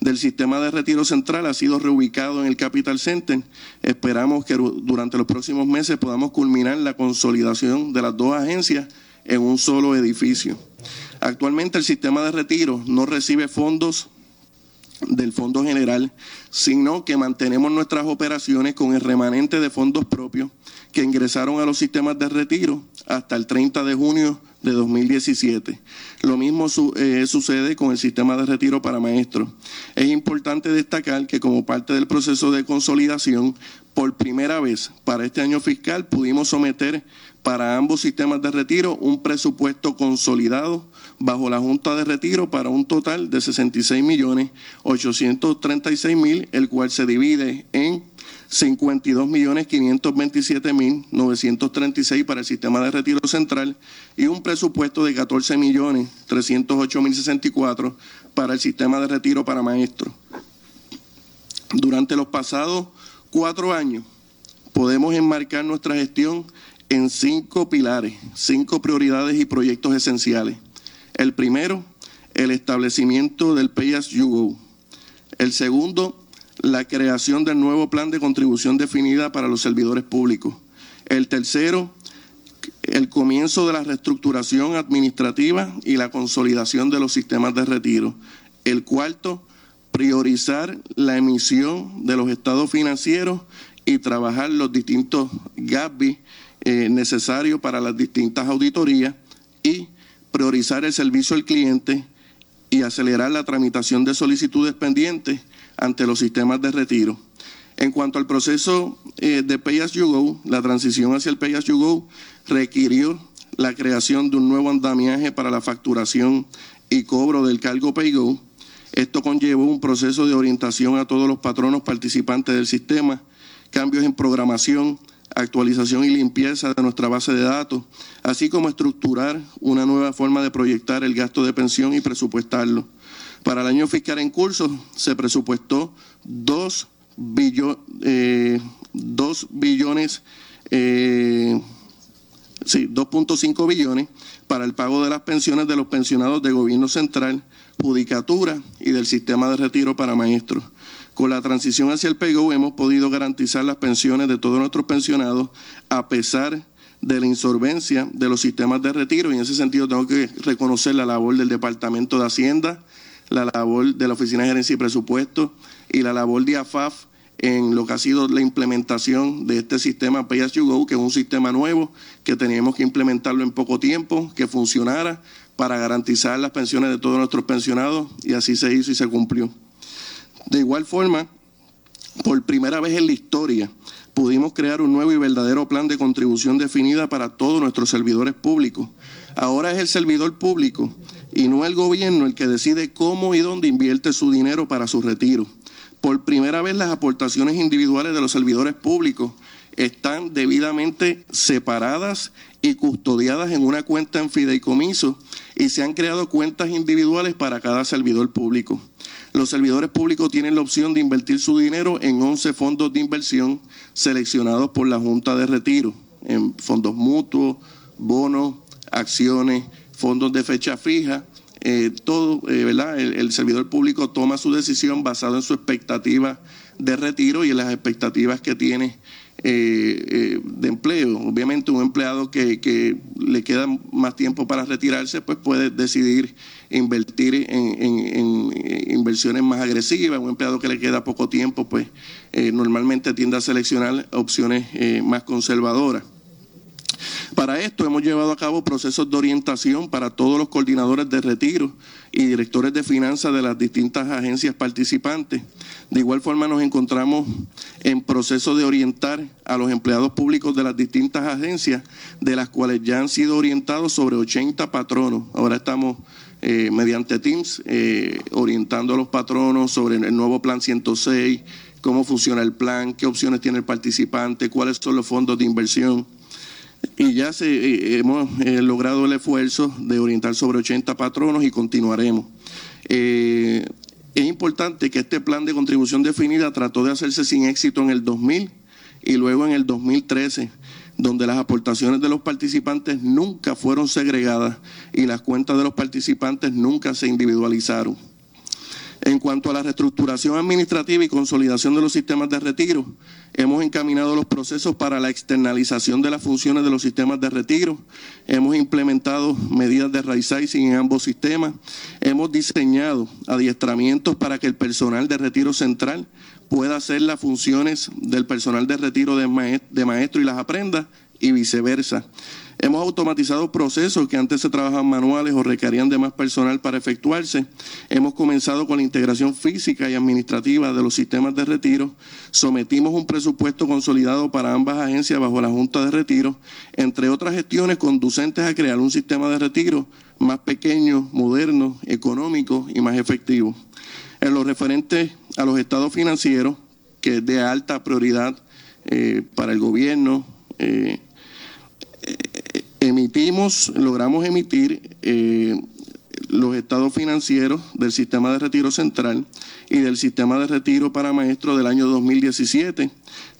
del 0.01 0.17
sistema 0.17 0.61
de 0.61 0.71
retiro 0.71 1.05
central 1.05 1.47
ha 1.47 1.55
sido 1.55 1.79
reubicado 1.79 2.41
en 2.41 2.47
el 2.47 2.57
Capital 2.57 2.99
Center. 2.99 3.43
Esperamos 3.83 4.45
que 4.45 4.55
durante 4.55 5.19
los 5.19 5.27
próximos 5.27 5.67
meses 5.67 5.99
podamos 5.99 6.31
culminar 6.31 6.79
la 6.79 6.95
consolidación 6.95 7.93
de 7.93 8.03
las 8.03 8.17
dos 8.17 8.35
agencias 8.35 8.89
en 9.25 9.43
un 9.43 9.59
solo 9.59 9.95
edificio. 9.95 10.59
Actualmente 11.21 11.79
el 11.79 11.85
sistema 11.85 12.23
de 12.23 12.33
retiro 12.33 12.83
no 12.87 13.05
recibe 13.05 13.47
fondos 13.47 14.09
del 15.07 15.33
Fondo 15.33 15.63
General, 15.65 16.13
sino 16.51 17.05
que 17.05 17.17
mantenemos 17.17 17.71
nuestras 17.71 18.07
operaciones 18.07 18.75
con 18.75 18.95
el 18.95 19.01
remanente 19.01 19.61
de 19.61 19.71
fondos 19.71 20.05
propios 20.05 20.51
que 20.93 21.03
ingresaron 21.03 21.61
a 21.61 21.67
los 21.67 21.79
sistemas 21.79 22.19
de 22.19 22.29
retiro 22.29 22.83
hasta 23.07 23.37
el 23.37 23.47
30 23.47 23.85
de 23.85 23.95
junio 23.95 24.41
de 24.63 24.73
2017. 24.73 25.79
Lo 26.23 26.37
mismo 26.37 26.67
eh, 26.97 27.27
sucede 27.27 27.77
con 27.77 27.91
el 27.93 27.99
sistema 27.99 28.37
de 28.37 28.47
retiro 28.47 28.83
para 28.83 29.01
maestros. 29.01 29.49
Es 29.95 30.07
importante 30.07 30.71
destacar 30.71 31.27
que 31.27 31.41
como 31.41 31.65
parte 31.65 31.93
del 31.93 32.07
proceso 32.07 32.51
de 32.51 32.65
consolidación, 32.65 33.55
por 33.95 34.17
primera 34.17 34.61
vez 34.61 34.93
para 35.05 35.27
este 35.27 35.41
año 35.41 35.61
fiscal 35.61 36.07
pudimos 36.07 36.49
someter 36.49 37.05
para 37.43 37.77
ambos 37.77 38.01
sistemas 38.01 38.41
de 38.43 38.51
retiro 38.51 38.97
un 38.97 39.23
presupuesto 39.23 39.97
consolidado 39.97 40.87
bajo 41.19 41.51
la 41.51 41.59
Junta 41.59 41.95
de 41.97 42.05
Retiro 42.05 42.51
para 42.51 42.69
un 42.69 42.85
total 42.85 43.31
de 43.31 43.41
66 43.41 44.03
millones 44.03 44.51
836 44.85 46.17
mil, 46.17 46.49
el 46.53 46.69
cual 46.69 46.91
se 46.91 47.07
divide 47.07 47.67
en 47.73 48.03
52 48.51 49.29
millones 49.29 49.69
527 49.69 50.73
mil 50.73 51.07
936 51.13 52.25
para 52.25 52.41
el 52.41 52.47
sistema 52.47 52.81
de 52.81 52.91
retiro 52.91 53.21
central 53.27 53.77
y 54.17 54.27
un 54.27 54.43
presupuesto 54.43 55.05
de 55.05 55.15
14 55.15 55.57
millones 55.57 56.09
308 56.27 57.01
mil 57.01 57.15
64 57.15 57.97
para 58.35 58.55
el 58.55 58.61
sistema 58.61 58.99
de 58.99 59.07
retiro 59.07 59.45
para 59.45 59.63
maestros. 59.63 60.13
Durante 61.73 62.17
los 62.17 62.27
pasados 62.27 62.89
cuatro 63.31 63.73
años 63.73 64.03
podemos 64.73 65.15
enmarcar 65.15 65.65
nuestra 65.65 65.95
gestión 65.95 66.45
en 66.89 67.09
cinco 67.09 67.71
pilares, 67.71 68.15
cinco 68.35 68.83
prioridades 68.83 69.39
y 69.39 69.45
proyectos 69.45 69.95
esenciales. 69.95 70.57
El 71.15 71.35
primero, 71.35 71.85
el 72.35 72.51
establecimiento 72.51 73.55
del 73.55 73.71
Pay 73.71 73.95
As. 73.95 74.11
El 75.39 75.53
segundo, 75.53 76.20
la 76.63 76.85
creación 76.85 77.45
del 77.45 77.59
nuevo 77.59 77.91
plan 77.91 78.11
de 78.11 78.21
contribución 78.21 78.77
definida 78.77 79.33
para 79.33 79.49
los 79.49 79.63
servidores 79.63 80.05
públicos. 80.05 80.55
El 81.07 81.29
tercero, 81.29 81.93
el 82.83 83.09
comienzo 83.09 83.67
de 83.67 83.73
la 83.73 83.83
reestructuración 83.83 84.77
administrativa 84.77 85.75
y 85.85 85.97
la 85.97 86.11
consolidación 86.11 86.91
de 86.91 87.01
los 87.01 87.13
sistemas 87.13 87.55
de 87.55 87.65
retiro. 87.65 88.15
El 88.65 88.85
cuarto, 88.85 89.43
priorizar 89.93 90.79
la 90.95 91.17
emisión 91.17 92.07
de 92.07 92.17
los 92.17 92.31
estados 92.31 92.71
financieros 92.71 93.41
y 93.85 93.99
trabajar 93.99 94.51
los 94.51 94.73
distintos 94.73 95.31
gaps 95.57 96.17
eh, 96.63 96.89
necesarios 96.91 97.61
para 97.61 97.81
las 97.81 97.97
distintas 97.97 98.47
auditorías 98.49 99.15
y 99.63 99.89
priorizar 100.31 100.85
el 100.85 100.93
servicio 100.93 101.35
al 101.35 101.45
cliente 101.45 102.05
y 102.69 102.83
acelerar 102.83 103.31
la 103.33 103.45
tramitación 103.45 104.05
de 104.05 104.15
solicitudes 104.15 104.75
pendientes 104.75 105.41
ante 105.81 106.07
los 106.07 106.21
sistemas 106.21 106.61
de 106.61 106.71
retiro. 106.71 107.19
En 107.77 107.91
cuanto 107.91 108.19
al 108.19 108.27
proceso 108.27 108.99
eh, 109.17 109.43
de 109.45 109.59
Pay 109.59 109.81
As 109.81 109.93
You 109.93 110.07
Go, 110.07 110.41
la 110.45 110.63
transición 110.63 111.15
hacia 111.15 111.31
el 111.31 111.39
Pay 111.39 111.55
As 111.55 111.65
You 111.65 111.79
Go 111.79 112.09
requirió 112.47 113.19
la 113.57 113.75
creación 113.75 114.31
de 114.31 114.37
un 114.37 114.49
nuevo 114.49 114.71
andamiaje 114.71 115.33
para 115.33 115.51
la 115.51 115.61
facturación 115.61 116.47
y 116.91 117.05
cobro 117.05 117.47
del 117.47 117.59
cargo 117.59 117.95
PayGo. 117.95 118.39
Esto 118.93 119.23
conllevó 119.23 119.65
un 119.65 119.81
proceso 119.81 120.27
de 120.27 120.35
orientación 120.35 120.99
a 120.99 121.07
todos 121.07 121.27
los 121.27 121.39
patronos 121.39 121.83
participantes 121.83 122.55
del 122.55 122.67
sistema, 122.67 123.23
cambios 123.71 124.05
en 124.05 124.13
programación, 124.13 124.99
actualización 125.35 126.05
y 126.05 126.11
limpieza 126.11 126.75
de 126.75 126.83
nuestra 126.83 127.09
base 127.09 127.33
de 127.33 127.43
datos, 127.43 127.85
así 128.23 128.49
como 128.49 128.69
estructurar 128.69 129.41
una 129.61 129.87
nueva 129.87 130.13
forma 130.13 130.43
de 130.43 130.51
proyectar 130.51 131.05
el 131.05 131.15
gasto 131.15 131.45
de 131.45 131.53
pensión 131.53 131.95
y 131.95 132.01
presupuestarlo. 132.01 132.87
Para 133.43 133.63
el 133.63 133.67
año 133.67 133.87
fiscal 133.87 134.19
en 134.19 134.31
curso 134.31 134.71
se 134.95 135.17
presupuestó 135.17 135.93
2, 136.25 136.89
eh, 138.03 138.61
billones, 139.51 140.23
eh, 140.71 141.61
sí, 142.65 142.89
2.5 142.89 143.67
billones 143.67 144.09
para 144.47 144.65
el 144.65 144.75
pago 144.75 145.03
de 145.03 145.11
las 145.11 145.23
pensiones 145.23 145.67
de 145.69 145.77
los 145.77 145.87
pensionados 145.87 146.43
de 146.43 146.53
gobierno 146.53 146.89
central, 146.89 147.43
judicatura 147.81 148.61
y 148.79 148.91
del 148.91 149.07
sistema 149.07 149.49
de 149.49 149.57
retiro 149.57 149.97
para 149.97 150.15
maestros. 150.15 150.65
Con 151.15 151.31
la 151.31 151.41
transición 151.41 151.91
hacia 151.91 152.09
el 152.09 152.17
PGO 152.17 152.53
hemos 152.53 152.73
podido 152.73 153.11
garantizar 153.11 153.65
las 153.65 153.77
pensiones 153.77 154.29
de 154.29 154.39
todos 154.39 154.59
nuestros 154.59 154.87
pensionados 154.87 155.51
a 155.89 156.09
pesar 156.09 156.65
de 157.01 157.21
la 157.21 157.27
insolvencia 157.27 158.09
de 158.13 158.29
los 158.29 158.41
sistemas 158.41 158.83
de 158.83 158.93
retiro 158.93 159.31
y 159.31 159.37
en 159.37 159.43
ese 159.43 159.55
sentido 159.55 159.89
tengo 159.89 160.07
que 160.07 160.27
reconocer 160.43 160.95
la 160.95 161.07
labor 161.07 161.37
del 161.37 161.49
Departamento 161.49 162.19
de 162.19 162.27
Hacienda, 162.27 162.83
la 163.31 163.47
labor 163.47 163.95
de 163.95 164.09
la 164.09 164.15
Oficina 164.15 164.43
de 164.43 164.51
Gerencia 164.51 164.75
y 164.75 164.77
Presupuesto 164.77 165.55
y 165.91 166.03
la 166.03 166.13
labor 166.13 166.45
de 166.45 166.57
AFAF 166.57 167.07
en 167.39 167.75
lo 167.75 167.87
que 167.87 167.95
ha 167.95 167.99
sido 167.99 168.29
la 168.29 168.43
implementación 168.43 169.47
de 169.47 169.59
este 169.59 169.79
sistema 169.79 170.29
Pay 170.29 170.41
As 170.41 170.53
You 170.53 170.67
Go, 170.67 170.85
que 170.85 170.95
es 170.95 171.01
un 171.01 171.11
sistema 171.11 171.53
nuevo 171.53 171.91
que 172.23 172.37
teníamos 172.37 172.75
que 172.75 172.83
implementarlo 172.83 173.43
en 173.43 173.51
poco 173.51 173.81
tiempo, 173.81 174.31
que 174.35 174.47
funcionara 174.47 175.23
para 175.57 175.79
garantizar 175.79 176.39
las 176.39 176.51
pensiones 176.51 176.91
de 176.91 176.99
todos 176.99 177.17
nuestros 177.17 177.45
pensionados 177.45 178.09
y 178.23 178.35
así 178.35 178.57
se 178.57 178.75
hizo 178.75 178.91
y 178.91 178.95
se 178.95 179.07
cumplió. 179.07 179.49
De 180.47 180.59
igual 180.59 180.85
forma, 180.85 181.29
por 182.25 182.43
primera 182.43 182.81
vez 182.81 182.99
en 182.99 183.07
la 183.07 183.13
historia, 183.13 183.71
pudimos 184.13 184.53
crear 184.53 184.83
un 184.83 184.93
nuevo 184.93 185.13
y 185.13 185.17
verdadero 185.17 185.67
plan 185.67 185.89
de 185.89 185.97
contribución 185.97 186.59
definida 186.59 187.09
para 187.09 187.31
todos 187.31 187.61
nuestros 187.61 187.89
servidores 187.89 188.35
públicos. 188.35 188.89
Ahora 189.35 189.73
es 189.73 189.79
el 189.79 189.89
servidor 189.89 190.39
público 190.39 190.93
y 191.33 191.49
no 191.49 191.65
el 191.65 191.75
gobierno 191.75 192.27
el 192.27 192.35
que 192.35 192.47
decide 192.47 192.93
cómo 192.93 193.35
y 193.35 193.41
dónde 193.41 193.69
invierte 193.69 194.13
su 194.13 194.31
dinero 194.31 194.69
para 194.69 194.87
su 194.87 195.03
retiro. 195.03 195.47
Por 196.01 196.25
primera 196.25 196.63
vez 196.63 196.77
las 196.77 196.91
aportaciones 196.91 197.57
individuales 197.57 198.15
de 198.15 198.21
los 198.21 198.33
servidores 198.33 198.75
públicos 198.75 199.33
están 199.77 200.35
debidamente 200.35 201.25
separadas 201.31 202.33
y 202.63 202.75
custodiadas 202.75 203.51
en 203.53 203.65
una 203.65 203.83
cuenta 203.83 204.19
en 204.19 204.31
fideicomiso 204.31 205.19
y 205.57 205.69
se 205.69 205.83
han 205.83 205.95
creado 205.95 206.29
cuentas 206.29 206.71
individuales 206.71 207.35
para 207.35 207.61
cada 207.61 207.85
servidor 207.85 208.33
público. 208.33 208.81
Los 209.33 209.51
servidores 209.51 209.91
públicos 209.91 210.31
tienen 210.31 210.55
la 210.55 210.61
opción 210.61 210.93
de 210.93 211.01
invertir 211.01 211.39
su 211.39 211.59
dinero 211.59 211.99
en 212.03 212.21
11 212.21 212.53
fondos 212.53 212.93
de 212.93 213.01
inversión 213.01 213.61
seleccionados 213.93 214.71
por 214.71 214.89
la 214.89 214.99
Junta 214.99 215.37
de 215.37 215.47
Retiro, 215.47 215.95
en 216.25 216.55
fondos 216.55 216.95
mutuos, 216.95 217.57
bonos, 217.97 218.55
acciones, 218.91 219.65
fondos 220.01 220.33
de 220.33 220.43
fecha 220.43 220.77
fija. 220.77 221.25
Eh, 221.63 221.91
todo, 222.05 222.41
eh, 222.49 222.65
¿verdad? 222.65 222.99
El, 222.99 223.31
servidor 223.33 223.69
público 223.69 224.09
toma 224.09 224.39
su 224.39 224.51
decisión 224.51 225.05
basado 225.05 225.37
en 225.37 225.43
su 225.43 225.53
expectativa 225.53 226.41
de 226.79 226.97
retiro 226.97 227.45
y 227.45 227.51
en 227.51 227.59
las 227.59 227.71
expectativas 227.71 228.41
que 228.41 228.55
tiene 228.55 228.97
eh, 229.43 230.41
de 230.43 230.69
empleo. 230.69 231.19
Obviamente 231.19 231.71
un 231.71 231.83
empleado 231.83 232.31
que, 232.31 232.97
le 233.15 233.45
queda 233.45 233.67
más 233.93 234.17
tiempo 234.17 234.47
para 234.47 234.65
retirarse, 234.65 235.21
pues 235.21 235.37
puede 235.37 235.69
decidir 235.69 236.35
invertir 236.71 237.35
en, 237.51 238.53
inversiones 238.91 239.43
más 239.43 239.61
agresivas. 239.61 240.19
Un 240.19 240.31
empleado 240.31 240.59
que 240.59 240.69
le 240.69 240.79
queda 240.79 241.05
poco 241.05 241.29
tiempo, 241.29 241.69
pues 241.69 241.89
normalmente 242.55 243.13
tiende 243.13 243.37
a 243.37 243.43
seleccionar 243.43 244.09
opciones 244.13 244.67
más 245.05 245.25
conservadoras. 245.25 246.05
Para 247.35 247.61
esto 247.61 247.85
hemos 247.85 248.03
llevado 248.03 248.33
a 248.33 248.37
cabo 248.37 248.65
procesos 248.65 249.11
de 249.11 249.17
orientación 249.17 249.89
para 249.89 250.11
todos 250.11 250.39
los 250.39 250.49
coordinadores 250.49 251.09
de 251.09 251.21
retiro 251.21 251.73
y 252.13 252.27
directores 252.27 252.73
de 252.73 252.83
finanzas 252.83 253.33
de 253.33 253.43
las 253.43 253.59
distintas 253.59 254.09
agencias 254.11 254.55
participantes. 254.55 255.43
De 255.91 256.01
igual 256.01 256.21
forma 256.21 256.49
nos 256.49 256.63
encontramos 256.63 257.27
en 257.83 258.03
proceso 258.03 258.55
de 258.57 258.65
orientar 258.65 259.25
a 259.45 259.57
los 259.57 259.71
empleados 259.71 260.13
públicos 260.13 260.55
de 260.55 260.65
las 260.65 260.77
distintas 260.77 261.27
agencias, 261.27 261.83
de 262.21 262.37
las 262.37 262.49
cuales 262.49 262.81
ya 262.83 263.01
han 263.01 263.09
sido 263.09 263.37
orientados 263.37 263.93
sobre 263.93 264.17
80 264.17 264.71
patronos. 264.71 265.25
Ahora 265.35 265.57
estamos 265.57 265.97
eh, 266.43 266.71
mediante 266.73 267.19
Teams 267.19 267.63
eh, 267.67 268.21
orientando 268.33 268.95
a 268.95 268.97
los 268.97 269.09
patronos 269.09 269.71
sobre 269.71 269.97
el 269.97 270.17
nuevo 270.17 270.41
plan 270.41 270.61
106, 270.61 271.43
cómo 271.81 272.05
funciona 272.05 272.43
el 272.43 272.53
plan, 272.53 272.95
qué 272.95 273.07
opciones 273.07 273.41
tiene 273.41 273.59
el 273.59 273.65
participante, 273.65 274.49
cuáles 274.49 274.79
son 274.81 274.97
los 274.97 275.07
fondos 275.07 275.39
de 275.39 275.45
inversión 275.45 276.07
y 276.97 277.15
ya 277.15 277.33
se, 277.33 277.47
eh, 277.47 277.99
hemos 277.99 278.29
eh, 278.41 278.63
logrado 278.63 279.07
el 279.07 279.13
esfuerzo 279.13 279.75
de 279.79 279.99
orientar 279.99 280.35
sobre 280.35 280.59
80 280.59 280.97
patronos 280.97 281.45
y 281.45 281.51
continuaremos. 281.51 282.27
Eh, 282.89 283.65
es 284.15 284.25
importante 284.25 284.91
que 284.91 285.01
este 285.01 285.21
plan 285.21 285.45
de 285.45 285.55
contribución 285.55 286.03
definida 286.03 286.53
trató 286.53 286.85
de 286.85 286.93
hacerse 286.93 287.25
sin 287.25 287.45
éxito 287.45 287.81
en 287.81 287.91
el 287.91 288.05
2000 288.05 288.51
y 289.03 289.15
luego 289.15 289.47
en 289.47 289.53
el 289.53 289.67
2013, 289.67 290.51
donde 290.99 291.27
las 291.27 291.39
aportaciones 291.39 292.01
de 292.01 292.09
los 292.09 292.21
participantes 292.23 293.01
nunca 293.03 293.55
fueron 293.55 293.89
segregadas 293.89 294.59
y 294.93 295.07
las 295.07 295.23
cuentas 295.23 295.57
de 295.57 295.65
los 295.65 295.75
participantes 295.75 296.53
nunca 296.53 296.95
se 296.95 297.07
individualizaron. 297.07 297.97
En 299.03 299.19
cuanto 299.19 299.51
a 299.51 299.55
la 299.55 299.63
reestructuración 299.63 300.37
administrativa 300.37 301.03
y 301.03 301.09
consolidación 301.09 301.75
de 301.75 301.81
los 301.81 301.93
sistemas 301.93 302.29
de 302.29 302.39
retiro, 302.39 302.85
hemos 303.33 303.65
encaminado 303.65 304.15
los 304.15 304.27
procesos 304.27 304.77
para 304.77 305.01
la 305.01 305.09
externalización 305.09 306.03
de 306.03 306.11
las 306.11 306.23
funciones 306.23 306.65
de 306.65 306.71
los 306.71 306.83
sistemas 306.83 307.19
de 307.19 307.31
retiro, 307.31 307.79
hemos 308.27 308.57
implementado 308.57 309.35
medidas 309.35 309.91
de 309.91 310.03
right 310.03 310.23
sizing 310.23 310.69
en 310.69 310.75
ambos 310.75 311.03
sistemas, 311.03 311.55
hemos 312.01 312.31
diseñado 312.31 313.09
adiestramientos 313.27 314.17
para 314.17 314.39
que 314.39 314.47
el 314.47 314.55
personal 314.55 315.09
de 315.09 315.17
retiro 315.17 315.55
central 315.55 316.07
pueda 316.51 316.77
hacer 316.77 317.01
las 317.01 317.21
funciones 317.21 317.91
del 317.97 318.27
personal 318.27 318.67
de 318.67 318.77
retiro 318.77 319.17
de 319.17 319.85
maestro 319.87 320.21
y 320.21 320.25
las 320.25 320.37
aprenda 320.37 320.89
y 321.21 321.33
viceversa. 321.33 322.05
Hemos 322.63 322.83
automatizado 322.83 323.51
procesos 323.51 324.07
que 324.07 324.19
antes 324.19 324.43
se 324.43 324.51
trabajaban 324.51 324.85
manuales 324.85 325.33
o 325.33 325.43
requerían 325.43 325.89
de 325.89 325.97
más 325.97 326.13
personal 326.13 326.61
para 326.61 326.77
efectuarse. 326.77 327.47
Hemos 327.89 328.13
comenzado 328.13 328.67
con 328.67 328.77
la 328.77 328.83
integración 328.83 329.35
física 329.35 329.89
y 329.89 329.95
administrativa 329.95 330.71
de 330.71 330.83
los 330.83 330.93
sistemas 330.93 331.35
de 331.35 331.47
retiro. 331.47 331.95
Sometimos 332.31 332.93
un 332.93 333.07
presupuesto 333.07 333.67
consolidado 333.67 334.31
para 334.31 334.53
ambas 334.53 334.77
agencias 334.77 335.19
bajo 335.19 335.41
la 335.41 335.49
Junta 335.49 335.83
de 335.87 335.91
Retiro, 335.91 336.37
entre 336.75 337.09
otras 337.09 337.35
gestiones 337.35 337.79
conducentes 337.79 338.45
a 338.45 338.55
crear 338.55 338.79
un 338.79 338.91
sistema 338.91 339.31
de 339.31 339.39
retiro 339.39 339.87
más 340.19 340.41
pequeño, 340.41 341.09
moderno, 341.13 341.79
económico 341.87 342.67
y 342.75 342.83
más 342.83 342.99
efectivo. 342.99 343.57
En 344.21 344.35
lo 344.35 344.45
referente 344.45 345.17
a 345.39 345.47
los 345.47 345.59
estados 345.59 345.95
financieros, 345.95 346.57
que 347.01 347.17
es 347.17 347.25
de 347.25 347.41
alta 347.41 347.83
prioridad 347.83 348.37
eh, 348.85 349.23
para 349.35 349.53
el 349.53 349.61
gobierno, 349.61 350.27
eh, 350.59 351.01
emitimos, 352.81 353.73
logramos 353.77 354.25
emitir 354.25 354.97
eh, 355.03 355.61
los 356.29 356.55
estados 356.55 356.93
financieros 356.93 357.61
del 357.75 357.93
sistema 357.93 358.33
de 358.33 358.39
retiro 358.39 358.71
central 358.71 359.27
y 359.69 359.79
del 359.79 359.97
sistema 359.97 360.39
de 360.39 360.47
retiro 360.47 360.93
para 360.93 361.13
maestros 361.13 361.57
del 361.57 361.67
año 361.67 361.87
2017. 361.87 362.91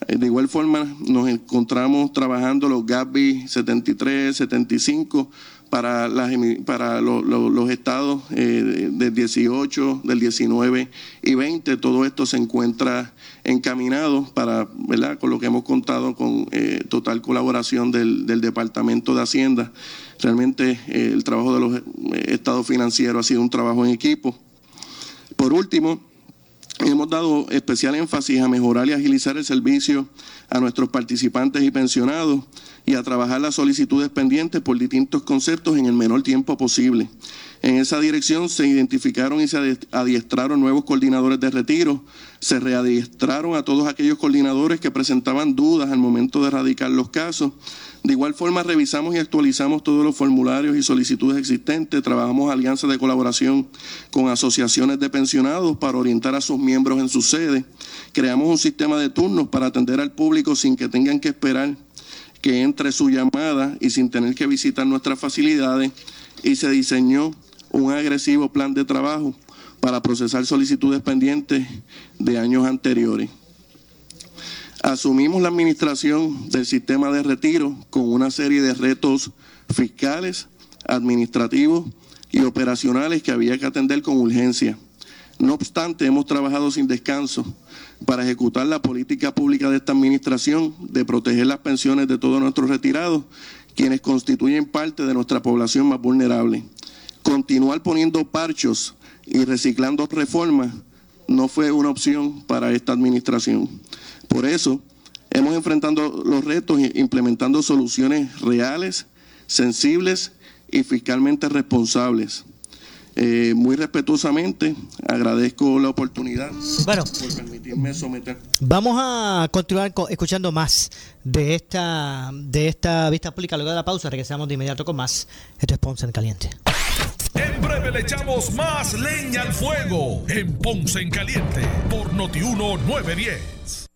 Eh, 0.09 0.17
de 0.17 0.27
igual 0.27 0.49
forma, 0.49 0.97
nos 1.07 1.29
encontramos 1.29 2.13
trabajando 2.13 2.69
los 2.69 2.87
GAPBI 2.87 3.49
73, 3.49 4.37
75 4.37 5.31
para, 5.71 6.09
las, 6.09 6.33
para 6.65 7.01
los 7.01 7.71
estados 7.71 8.23
eh, 8.31 8.91
del 8.93 9.15
18, 9.15 10.03
del 10.05 10.21
19 10.21 10.89
y 11.23 11.35
20. 11.35 11.77
Todo 11.77 12.05
esto 12.05 12.27
se 12.27 12.37
encuentra 12.37 13.13
encaminado 13.45 14.25
para, 14.35 14.69
¿verdad? 14.75 15.19
Con 15.19 15.31
lo 15.31 15.39
que 15.39 15.47
hemos 15.47 15.65
contado 15.65 16.15
con 16.15 16.47
eh, 16.51 16.85
total 16.89 17.23
colaboración 17.23 17.91
del, 17.91 18.41
Departamento 18.41 19.15
de 19.15 19.23
Hacienda. 19.23 19.73
Realmente 20.19 20.79
eh, 20.89 21.11
el 21.13 21.25
trabajo 21.25 21.55
de 21.55 21.61
los 21.61 21.77
eh, 21.77 21.83
estados 22.29 22.67
financieros 22.67 23.27
ha 23.27 23.29
sido 23.29 23.41
un 23.41 23.51
trabajo 23.51 23.85
en 23.85 23.93
equipo. 23.93 24.37
Por 25.37 25.53
último, 25.53 26.01
hemos 26.81 27.09
dado 27.09 27.47
especial 27.51 27.95
énfasis 27.95 28.41
a 28.41 28.49
mejorar 28.49 28.89
y 28.89 28.93
agilizar 28.93 29.37
el 29.37 29.45
servicio 29.45 30.09
a 30.49 30.61
nuestros 30.61 30.89
participantes 30.89 31.63
y 31.63 31.71
pensionados 31.71 32.41
y 32.91 32.97
a 32.97 33.05
trabajar 33.05 33.41
las 33.41 33.55
solicitudes 33.55 34.09
pendientes 34.09 34.61
por 34.61 34.77
distintos 34.77 35.23
conceptos 35.23 35.79
en 35.79 35.87
el 35.87 35.93
menor 35.93 36.25
tiempo 36.25 36.57
posible. 36.57 37.09
En 37.63 37.77
esa 37.77 38.01
dirección 38.01 38.49
se 38.49 38.67
identificaron 38.67 39.41
y 39.41 39.47
se 39.47 39.79
adiestraron 39.93 40.61
nuevos 40.61 40.85
coordinadores 40.85 41.39
de 41.39 41.51
retiro, 41.51 42.03
se 42.41 42.59
readiestraron 42.59 43.55
a 43.55 43.63
todos 43.63 43.87
aquellos 43.87 44.19
coordinadores 44.19 44.81
que 44.81 44.91
presentaban 44.91 45.55
dudas 45.55 45.91
al 45.91 45.99
momento 45.99 46.41
de 46.41 46.49
erradicar 46.49 46.91
los 46.91 47.11
casos. 47.11 47.53
De 48.03 48.15
igual 48.15 48.33
forma, 48.35 48.63
revisamos 48.63 49.15
y 49.15 49.19
actualizamos 49.19 49.85
todos 49.85 50.03
los 50.05 50.17
formularios 50.17 50.75
y 50.75 50.83
solicitudes 50.83 51.37
existentes, 51.37 52.03
trabajamos 52.03 52.51
alianzas 52.51 52.91
de 52.91 52.99
colaboración 52.99 53.69
con 54.11 54.31
asociaciones 54.31 54.99
de 54.99 55.11
pensionados 55.11 55.77
para 55.77 55.99
orientar 55.99 56.35
a 56.35 56.41
sus 56.41 56.59
miembros 56.59 56.99
en 56.99 57.11
su 57.11 57.21
sede, 57.23 57.65
creamos 58.13 58.49
un 58.49 58.59
sistema 58.59 58.97
de 58.97 59.11
turnos 59.11 59.49
para 59.49 59.67
atender 59.67 60.01
al 60.01 60.13
público 60.13 60.57
sin 60.57 60.77
que 60.77 60.89
tengan 60.89 61.21
que 61.21 61.29
esperar 61.29 61.77
que 62.41 62.63
entre 62.63 62.93
su 62.93 63.11
llamada 63.11 63.77
y 63.81 63.91
sin 63.91 64.11
tener 64.11 64.35
que 64.35 64.47
visitar 64.47 64.87
nuestras 64.87 65.19
facilidades 65.19 65.93
y 66.43 66.57
se 66.57 66.71
diseñó 66.71 67.33
un 67.71 67.93
agresivo 67.93 68.53
plan 68.53 68.75
de 68.75 68.85
trabajo 68.85 69.35
para 69.81 70.03
procesar 70.03 70.45
solicitudes 70.47 71.01
pendientes 71.01 71.67
de 72.19 72.39
años 72.39 72.67
anteriores. 72.67 73.31
Asumimos 74.83 75.43
la 75.43 75.49
administración 75.49 76.49
del 76.49 76.65
sistema 76.65 77.11
de 77.11 77.23
retiro 77.23 77.77
con 77.91 78.11
una 78.11 78.31
serie 78.31 78.63
de 78.63 78.75
retos 78.75 79.31
fiscales, 79.75 80.49
administrativos 80.87 81.87
y 82.33 82.41
operacionales 82.41 83.23
que 83.23 83.33
había 83.33 83.59
que 83.59 83.67
atender 83.67 84.01
con 84.01 84.17
urgencia. 84.17 84.79
No 85.39 85.55
obstante, 85.55 86.07
hemos 86.07 86.27
trabajado 86.27 86.71
sin 86.71 86.87
descanso 86.87 87.45
para 88.07 88.25
ejecutar 88.25 88.67
la 88.67 88.83
política 88.83 89.35
pública 89.35 89.71
de 89.71 89.77
esta 89.77 89.93
administración 89.93 90.75
de 90.81 91.05
proteger 91.05 91.47
las 91.47 91.59
pensiones 91.59 92.09
de 92.09 92.19
todos 92.19 92.41
nuestros 92.41 92.69
retirados, 92.69 93.25
quienes 93.75 94.01
constituyen 94.01 94.67
parte 94.67 95.05
de 95.05 95.15
nuestra 95.15 95.43
población 95.43 95.87
más 95.87 96.01
vulnerable 96.01 96.65
continuar 97.23 97.83
poniendo 97.83 98.25
parchos 98.25 98.95
y 99.27 99.45
reciclando 99.45 100.07
reformas 100.07 100.73
no 101.29 101.49
fue 101.49 101.71
una 101.71 101.91
opción 101.91 102.43
para 102.43 102.73
esta 102.73 102.93
administración. 102.93 103.69
Por 104.29 104.47
eso, 104.47 104.81
hemos 105.31 105.55
enfrentado 105.55 106.25
los 106.25 106.45
retos 106.45 106.81
implementando 106.95 107.63
soluciones 107.63 108.41
reales, 108.41 109.07
sensibles 109.47 110.33
y 110.71 110.83
fiscalmente 110.83 111.49
responsables. 111.49 112.45
Eh, 113.17 113.53
muy 113.57 113.77
respetuosamente 113.77 114.75
agradezco 115.07 115.79
la 115.79 115.89
oportunidad 115.89 116.51
bueno, 116.85 117.05
por 117.05 117.35
permitirme 117.35 117.93
someter. 117.93 118.39
Vamos 118.61 118.97
a 118.99 119.49
continuar 119.51 119.93
escuchando 120.09 120.53
más 120.53 120.91
de 121.25 121.55
esta 121.55 122.31
de 122.33 122.69
esta 122.69 123.11
vista 123.11 123.35
pública 123.35 123.57
luego 123.57 123.71
de 123.71 123.77
la 123.77 123.85
pausa. 123.85 124.11
Regresamos 124.11 124.49
de 124.49 124.55
inmediato 124.55 124.85
con 124.85 124.97
más. 124.97 125.27
Esto 125.59 125.75
es 125.75 125.79
Ponce 125.79 126.07
en 126.07 126.13
Caliente. 126.13 126.51
En 127.35 127.61
breve 127.61 127.91
le 127.91 128.01
echamos 128.01 128.53
más 128.55 128.95
leña 128.95 129.43
al 129.43 129.53
fuego 129.53 130.25
en 130.29 130.53
Ponce 130.59 131.01
en 131.01 131.11
Caliente 131.11 131.63
por 131.89 132.13
Notiuno 132.13 132.77
910. 132.79 133.87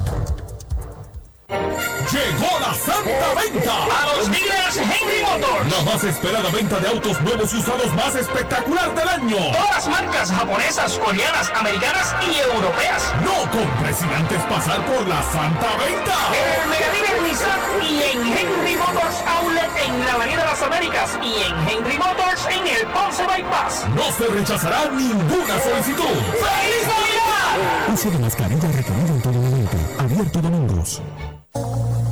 Llegó 1.51 2.59
la 2.59 2.73
Santa 2.73 3.33
Venta. 3.35 3.73
A 3.83 4.15
los 4.15 4.31
dealers 4.31 4.77
Henry 4.77 5.21
Motors. 5.21 5.69
La 5.69 5.91
más 5.91 6.03
esperada 6.03 6.49
venta 6.49 6.79
de 6.79 6.87
autos 6.87 7.21
nuevos 7.21 7.53
y 7.53 7.57
usados 7.57 7.93
más 7.93 8.15
espectacular 8.15 8.95
del 8.95 9.09
año. 9.09 9.51
Todas 9.51 9.71
las 9.75 9.87
marcas 9.89 10.31
japonesas, 10.31 10.97
coreanas, 10.97 11.51
americanas 11.53 12.15
y 12.23 12.39
europeas. 12.39 13.13
No 13.25 13.35
compres 13.51 13.97
sin 13.97 14.09
antes 14.13 14.41
pasar 14.43 14.79
por 14.85 15.05
la 15.07 15.21
Santa 15.23 15.67
Venta. 15.75 16.15
En 16.31 16.61
el 16.61 16.69
Megadiner 16.69 17.21
Nissan 17.27 17.59
y 17.83 18.01
en 18.01 18.37
Henry 18.37 18.75
Motors 18.77 19.17
Outlet 19.27 19.71
en 19.85 20.05
la 20.05 20.13
Avenida 20.13 20.39
de 20.39 20.45
las 20.45 20.61
Américas 20.61 21.19
y 21.21 21.43
en 21.43 21.67
Henry 21.67 21.97
Motors 21.97 22.47
en 22.47 22.65
el 22.65 22.87
Ponce 22.87 23.27
Bypass. 23.27 23.87
No 23.95 24.09
se 24.13 24.27
rechazará 24.27 24.85
ninguna 24.89 25.59
solicitud. 25.59 26.15
¡Feliz 26.31 26.87
Navidad! 26.87 27.91
Uso 27.93 28.09
de 28.09 28.19
mascarilla 28.19 28.71
requerido 28.71 29.07
en 29.07 29.21
todo 29.21 29.50
Abierto 30.11 30.41
domingos. 30.41 31.01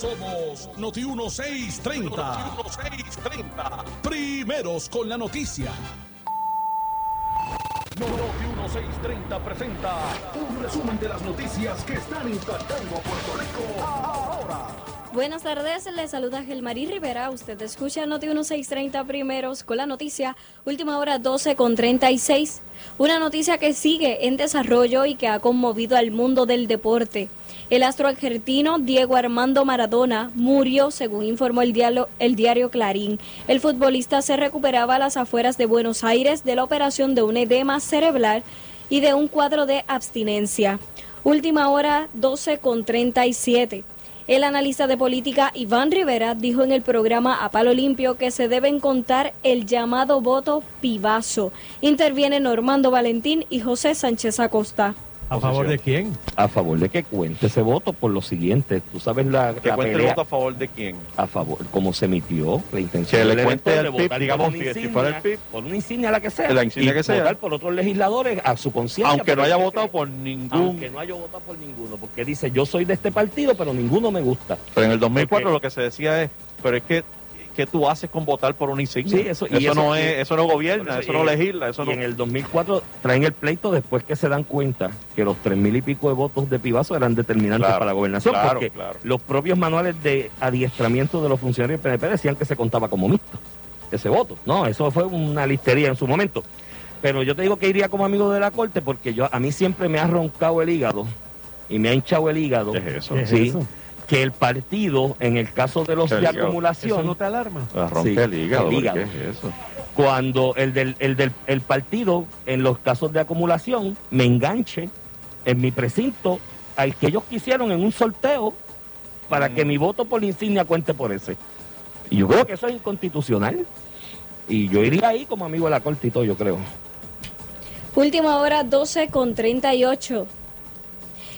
Somos 0.00 0.70
Noti 0.78 1.04
1630. 1.04 2.08
Noti 2.56 2.70
1630. 2.80 3.84
Primeros 4.00 4.88
con 4.88 5.06
la 5.06 5.18
noticia. 5.18 5.70
Noti 7.98 8.12
1630 8.48 9.44
presenta 9.44 9.94
un 10.34 10.62
resumen 10.62 10.98
de 10.98 11.08
las 11.10 11.20
noticias 11.20 11.84
que 11.84 11.92
están 11.92 12.26
impactando 12.32 12.96
a 12.96 13.00
Puerto 13.00 13.32
Rico 13.40 13.84
ahora. 13.84 14.68
Buenas 15.12 15.42
tardes, 15.42 15.84
les 15.94 16.12
saluda 16.12 16.44
Gelmarí 16.44 16.86
Rivera. 16.86 17.28
Usted 17.28 17.60
escucha 17.60 18.06
Noti 18.06 18.26
1630 18.26 19.04
primeros 19.04 19.64
con 19.64 19.76
la 19.76 19.84
noticia 19.84 20.34
última 20.64 20.96
hora 20.98 21.18
12 21.18 21.56
con 21.56 21.76
36. 21.76 22.62
Una 22.96 23.18
noticia 23.18 23.58
que 23.58 23.74
sigue 23.74 24.26
en 24.26 24.38
desarrollo 24.38 25.04
y 25.04 25.16
que 25.16 25.28
ha 25.28 25.40
conmovido 25.40 25.98
al 25.98 26.10
mundo 26.10 26.46
del 26.46 26.68
deporte. 26.68 27.28
El 27.70 27.84
astro 27.84 28.08
argentino 28.08 28.80
Diego 28.80 29.14
Armando 29.14 29.64
Maradona 29.64 30.32
murió, 30.34 30.90
según 30.90 31.24
informó 31.24 31.62
el 31.62 31.72
diario, 31.72 32.68
Clarín. 32.68 33.20
El 33.46 33.60
futbolista 33.60 34.22
se 34.22 34.36
recuperaba 34.36 34.96
a 34.96 34.98
las 34.98 35.16
afueras 35.16 35.56
de 35.56 35.66
Buenos 35.66 36.02
Aires 36.02 36.42
de 36.42 36.56
la 36.56 36.64
operación 36.64 37.14
de 37.14 37.22
un 37.22 37.36
edema 37.36 37.78
cerebral 37.78 38.42
y 38.88 38.98
de 38.98 39.14
un 39.14 39.28
cuadro 39.28 39.66
de 39.66 39.84
abstinencia. 39.86 40.80
Última 41.22 41.70
hora 41.70 42.08
12 42.14 42.58
con 42.58 42.84
37. 42.84 43.84
El 44.26 44.42
analista 44.42 44.88
de 44.88 44.96
política 44.96 45.52
Iván 45.54 45.92
Rivera 45.92 46.34
dijo 46.34 46.64
en 46.64 46.72
el 46.72 46.82
programa 46.82 47.44
A 47.44 47.52
Palo 47.52 47.72
Limpio 47.72 48.16
que 48.16 48.32
se 48.32 48.48
deben 48.48 48.80
contar 48.80 49.32
el 49.44 49.64
llamado 49.64 50.20
voto 50.20 50.64
pibazo. 50.80 51.52
Interviene 51.82 52.40
Normando 52.40 52.90
Valentín 52.90 53.46
y 53.48 53.60
José 53.60 53.94
Sánchez 53.94 54.40
Acosta. 54.40 54.96
¿A 55.30 55.38
favor 55.38 55.68
de 55.68 55.78
quién? 55.78 56.16
A 56.34 56.48
favor 56.48 56.78
de 56.78 56.88
que 56.88 57.04
cuente 57.04 57.46
ese 57.46 57.62
voto 57.62 57.92
por 57.92 58.10
lo 58.10 58.20
siguiente. 58.20 58.80
Tú 58.92 58.98
sabes 58.98 59.26
la, 59.26 59.54
¿Que 59.54 59.68
la 59.68 59.76
cuente 59.76 59.94
el 59.94 60.06
voto 60.08 60.20
a 60.22 60.24
favor 60.24 60.56
de 60.56 60.66
quién? 60.68 60.96
a 61.16 61.26
favor, 61.28 61.58
como 61.70 61.92
se 61.92 62.06
emitió, 62.06 62.60
la 62.72 62.80
intención 62.80 63.22
Que 63.28 63.34
le 63.36 63.44
cuente 63.44 63.70
de 63.82 63.92
PIB, 63.92 64.18
digamos, 64.18 64.48
por 64.48 64.56
una 64.62 64.74
si- 64.74 64.88
fuera 64.88 65.08
el 65.10 65.14
insignia, 65.14 65.38
por 65.52 65.64
una 65.64 65.76
insignia 65.76 66.10
la 66.10 66.20
que 66.20 66.30
sea, 66.30 66.50
La 66.52 66.64
insignia 66.64 66.90
y 66.90 66.94
que 66.94 67.02
sea. 67.04 67.18
votar 67.18 67.36
por 67.36 67.54
otros 67.54 67.72
legisladores 67.74 68.40
a 68.44 68.56
su 68.56 68.72
conciencia. 68.72 69.10
Aunque 69.12 69.36
no 69.36 69.42
haya 69.42 69.56
votado 69.56 69.88
por 69.88 70.08
ningún... 70.08 70.50
Aunque 70.52 70.90
no 70.90 70.98
haya 70.98 71.14
votado 71.14 71.40
por 71.44 71.56
ninguno, 71.58 71.96
porque 71.96 72.24
dice 72.24 72.50
yo 72.50 72.66
soy 72.66 72.84
de 72.84 72.94
este 72.94 73.12
partido, 73.12 73.54
pero 73.54 73.72
ninguno 73.72 74.10
me 74.10 74.20
gusta. 74.20 74.58
Pero 74.74 74.86
en 74.86 74.92
el 74.92 74.98
2004 74.98 75.44
Porque- 75.44 75.52
lo 75.54 75.60
que 75.60 75.70
se 75.70 75.80
decía 75.82 76.22
es, 76.24 76.30
pero 76.60 76.76
es 76.76 76.82
que, 76.82 77.04
¿qué 77.56 77.66
tú 77.66 77.88
haces 77.88 78.08
con 78.10 78.24
votar 78.24 78.54
por 78.54 78.70
una 78.70 78.80
insignia? 78.82 79.16
Sí, 79.22 79.28
eso- 79.28 79.46
y 79.50 79.66
eso- 79.66 79.74
no 79.74 79.94
es, 79.94 80.18
eso 80.18 80.36
no 80.36 80.44
gobierna, 80.44 80.98
eso 80.98 81.12
no 81.12 81.24
legisla, 81.24 81.68
eso 81.68 81.82
y 81.82 81.86
no... 81.86 81.92
en 81.92 82.02
el 82.02 82.16
2004 82.16 82.82
traen 83.02 83.24
el 83.24 83.32
pleito 83.32 83.70
después 83.70 84.04
que 84.04 84.16
se 84.16 84.28
dan 84.28 84.44
cuenta 84.44 84.90
que 85.16 85.24
los 85.24 85.36
tres 85.38 85.56
mil 85.58 85.74
y 85.76 85.82
pico 85.82 86.08
de 86.08 86.14
votos 86.14 86.48
de 86.50 86.58
Pibazo 86.58 86.96
eran 86.96 87.14
determinantes 87.14 87.66
Claro, 87.66 87.78
para 87.80 87.86
la 87.86 87.92
gobernación, 87.92 88.34
claro, 88.34 88.48
porque 88.50 88.70
claro. 88.70 88.98
los 89.02 89.20
propios 89.20 89.58
manuales 89.58 90.02
de 90.02 90.30
adiestramiento 90.40 91.22
de 91.22 91.28
los 91.28 91.38
funcionarios 91.40 91.82
del 91.82 91.92
PNP 91.98 92.08
decían 92.12 92.36
que 92.36 92.44
se 92.44 92.56
contaba 92.56 92.88
como 92.88 93.08
mixto 93.08 93.38
ese 93.92 94.08
voto. 94.08 94.36
No, 94.46 94.66
eso 94.66 94.90
fue 94.90 95.04
una 95.04 95.46
listería 95.46 95.88
en 95.88 95.96
su 95.96 96.06
momento. 96.06 96.44
Pero 97.02 97.22
yo 97.22 97.34
te 97.34 97.42
digo 97.42 97.56
que 97.56 97.66
iría 97.68 97.88
como 97.88 98.04
amigo 98.04 98.30
de 98.30 98.38
la 98.38 98.50
corte 98.50 98.82
porque 98.82 99.14
yo 99.14 99.28
a 99.32 99.40
mí 99.40 99.52
siempre 99.52 99.88
me 99.88 99.98
ha 99.98 100.06
roncado 100.06 100.60
el 100.62 100.68
hígado 100.68 101.06
y 101.68 101.78
me 101.78 101.88
ha 101.88 101.94
hinchado 101.94 102.28
el 102.30 102.36
hígado. 102.38 102.72
¿Qué 102.72 102.78
es 102.78 102.86
eso? 102.86 103.14
Sí, 103.16 103.34
¿Qué 103.34 103.42
es 103.42 103.48
eso? 103.48 103.66
Que 104.10 104.24
el 104.24 104.32
partido, 104.32 105.16
en 105.20 105.36
el 105.36 105.52
caso 105.52 105.84
de 105.84 105.94
los 105.94 106.08
¿Qué 106.08 106.16
de 106.16 106.22
hígado? 106.22 106.42
acumulación, 106.46 106.98
¿Eso 106.98 107.02
no 107.06 107.14
te 107.14 107.22
alarma? 107.24 107.68
La 107.72 107.86
ronca 107.86 108.24
el 108.24 108.34
hígado, 108.34 108.68
¿qué 108.68 109.02
es 109.04 109.36
eso? 109.38 109.52
Cuando 109.94 110.52
el 110.56 110.72
del, 110.74 110.96
el 110.98 111.14
del 111.14 111.30
el 111.46 111.60
partido, 111.60 112.24
en 112.44 112.64
los 112.64 112.80
casos 112.80 113.12
de 113.12 113.20
acumulación, 113.20 113.96
me 114.10 114.24
enganche 114.24 114.90
en 115.44 115.60
mi 115.60 115.70
precinto 115.70 116.40
al 116.76 116.96
que 116.96 117.06
ellos 117.06 117.22
quisieron 117.30 117.70
en 117.70 117.84
un 117.84 117.92
sorteo 117.92 118.52
para 119.28 119.48
Mm. 119.48 119.54
que 119.54 119.64
mi 119.64 119.76
voto 119.76 120.04
por 120.06 120.20
la 120.20 120.26
insignia 120.26 120.64
cuente 120.64 120.92
por 120.92 121.12
ese. 121.12 121.36
Y 122.10 122.16
yo 122.16 122.26
creo 122.26 122.44
que 122.44 122.54
eso 122.54 122.66
es 122.66 122.74
inconstitucional. 122.74 123.64
Y 124.48 124.68
yo 124.68 124.82
iría 124.82 125.06
ahí 125.06 125.24
como 125.24 125.44
amigo 125.44 125.66
de 125.66 125.70
la 125.70 125.80
corte 125.80 126.08
y 126.08 126.10
todo, 126.10 126.24
yo 126.24 126.34
creo. 126.34 126.58
Última 127.94 128.38
hora 128.38 128.64
12 128.64 129.06
con 129.08 129.34
38. 129.36 130.26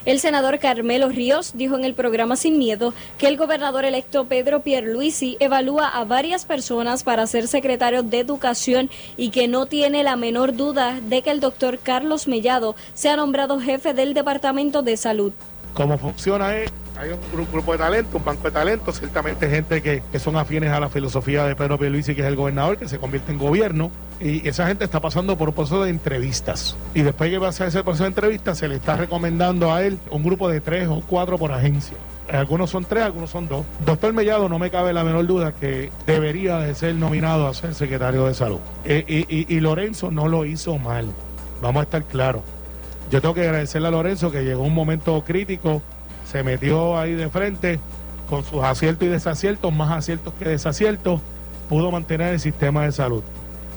El 0.04 0.18
senador 0.18 0.58
Carmelo 0.58 1.10
Ríos 1.10 1.52
dijo 1.54 1.76
en 1.76 1.84
el 1.84 1.94
programa 1.94 2.34
Sin 2.34 2.58
Miedo 2.58 2.92
que 3.18 3.28
el 3.28 3.36
gobernador 3.36 3.84
electo 3.84 4.24
Pedro 4.24 4.60
Pierluisi 4.60 5.36
evalúa 5.38 5.86
a 5.86 6.04
varias 6.04 6.44
personas 6.44 7.04
para 7.04 7.28
ser 7.28 7.46
secretario 7.46 8.02
de 8.02 8.18
Educación 8.18 8.90
y 9.16 9.30
que 9.30 9.46
no 9.46 9.66
tiene 9.66 10.02
la 10.02 10.16
menor 10.16 10.56
duda 10.56 11.00
de 11.00 11.22
que 11.22 11.30
el 11.30 11.38
doctor 11.38 11.78
Carlos 11.78 12.26
Mellado 12.26 12.74
sea 12.94 13.14
nombrado 13.14 13.60
jefe 13.60 13.94
del 13.94 14.12
Departamento 14.12 14.82
de 14.82 14.96
Salud. 14.96 15.32
Cómo 15.74 15.98
funciona 15.98 16.56
es, 16.56 16.70
hay 16.98 17.10
un 17.10 17.18
gru- 17.32 17.50
grupo 17.50 17.72
de 17.72 17.78
talento, 17.78 18.18
un 18.18 18.24
banco 18.24 18.44
de 18.44 18.50
talento, 18.50 18.92
ciertamente 18.92 19.48
gente 19.48 19.80
que, 19.82 20.02
que 20.12 20.18
son 20.18 20.36
afines 20.36 20.70
a 20.70 20.78
la 20.80 20.88
filosofía 20.88 21.44
de 21.46 21.56
Pedro 21.56 21.78
Pierluisi, 21.78 22.14
que 22.14 22.20
es 22.20 22.26
el 22.26 22.36
gobernador, 22.36 22.76
que 22.78 22.86
se 22.88 22.98
convierte 22.98 23.32
en 23.32 23.38
gobierno, 23.38 23.90
y 24.20 24.46
esa 24.46 24.66
gente 24.66 24.84
está 24.84 25.00
pasando 25.00 25.36
por 25.36 25.48
un 25.48 25.54
proceso 25.54 25.82
de 25.82 25.90
entrevistas. 25.90 26.76
Y 26.94 27.02
después 27.02 27.30
que 27.30 27.40
pasa 27.40 27.66
ese 27.66 27.82
proceso 27.82 28.04
de 28.04 28.08
entrevistas, 28.08 28.58
se 28.58 28.68
le 28.68 28.76
está 28.76 28.96
recomendando 28.96 29.72
a 29.72 29.82
él 29.82 29.98
un 30.10 30.22
grupo 30.22 30.48
de 30.48 30.60
tres 30.60 30.86
o 30.88 31.00
cuatro 31.06 31.38
por 31.38 31.50
agencia. 31.52 31.96
Algunos 32.30 32.70
son 32.70 32.84
tres, 32.84 33.02
algunos 33.04 33.30
son 33.30 33.48
dos. 33.48 33.66
Doctor 33.84 34.12
Mellado, 34.12 34.48
no 34.48 34.58
me 34.58 34.70
cabe 34.70 34.92
la 34.92 35.02
menor 35.02 35.26
duda 35.26 35.52
que 35.52 35.90
debería 36.06 36.58
de 36.58 36.74
ser 36.74 36.94
nominado 36.94 37.48
a 37.48 37.52
ser 37.54 37.74
secretario 37.74 38.26
de 38.26 38.34
salud. 38.34 38.60
Eh, 38.84 39.04
y- 39.28 39.54
y 39.54 39.60
Lorenzo 39.60 40.10
no 40.10 40.28
lo 40.28 40.44
hizo 40.44 40.78
mal, 40.78 41.06
vamos 41.60 41.80
a 41.80 41.84
estar 41.84 42.04
claros. 42.04 42.42
Yo 43.12 43.20
tengo 43.20 43.34
que 43.34 43.42
agradecerle 43.42 43.88
a 43.88 43.90
Lorenzo 43.90 44.32
que 44.32 44.42
llegó 44.42 44.62
un 44.62 44.72
momento 44.72 45.22
crítico 45.22 45.82
se 46.24 46.42
metió 46.42 46.98
ahí 46.98 47.12
de 47.12 47.28
frente 47.28 47.78
con 48.30 48.42
sus 48.42 48.64
aciertos 48.64 49.06
y 49.06 49.10
desaciertos, 49.10 49.70
más 49.70 49.90
aciertos 49.90 50.32
que 50.38 50.46
desaciertos, 50.46 51.20
pudo 51.68 51.90
mantener 51.90 52.32
el 52.32 52.40
sistema 52.40 52.84
de 52.84 52.92
salud. 52.92 53.22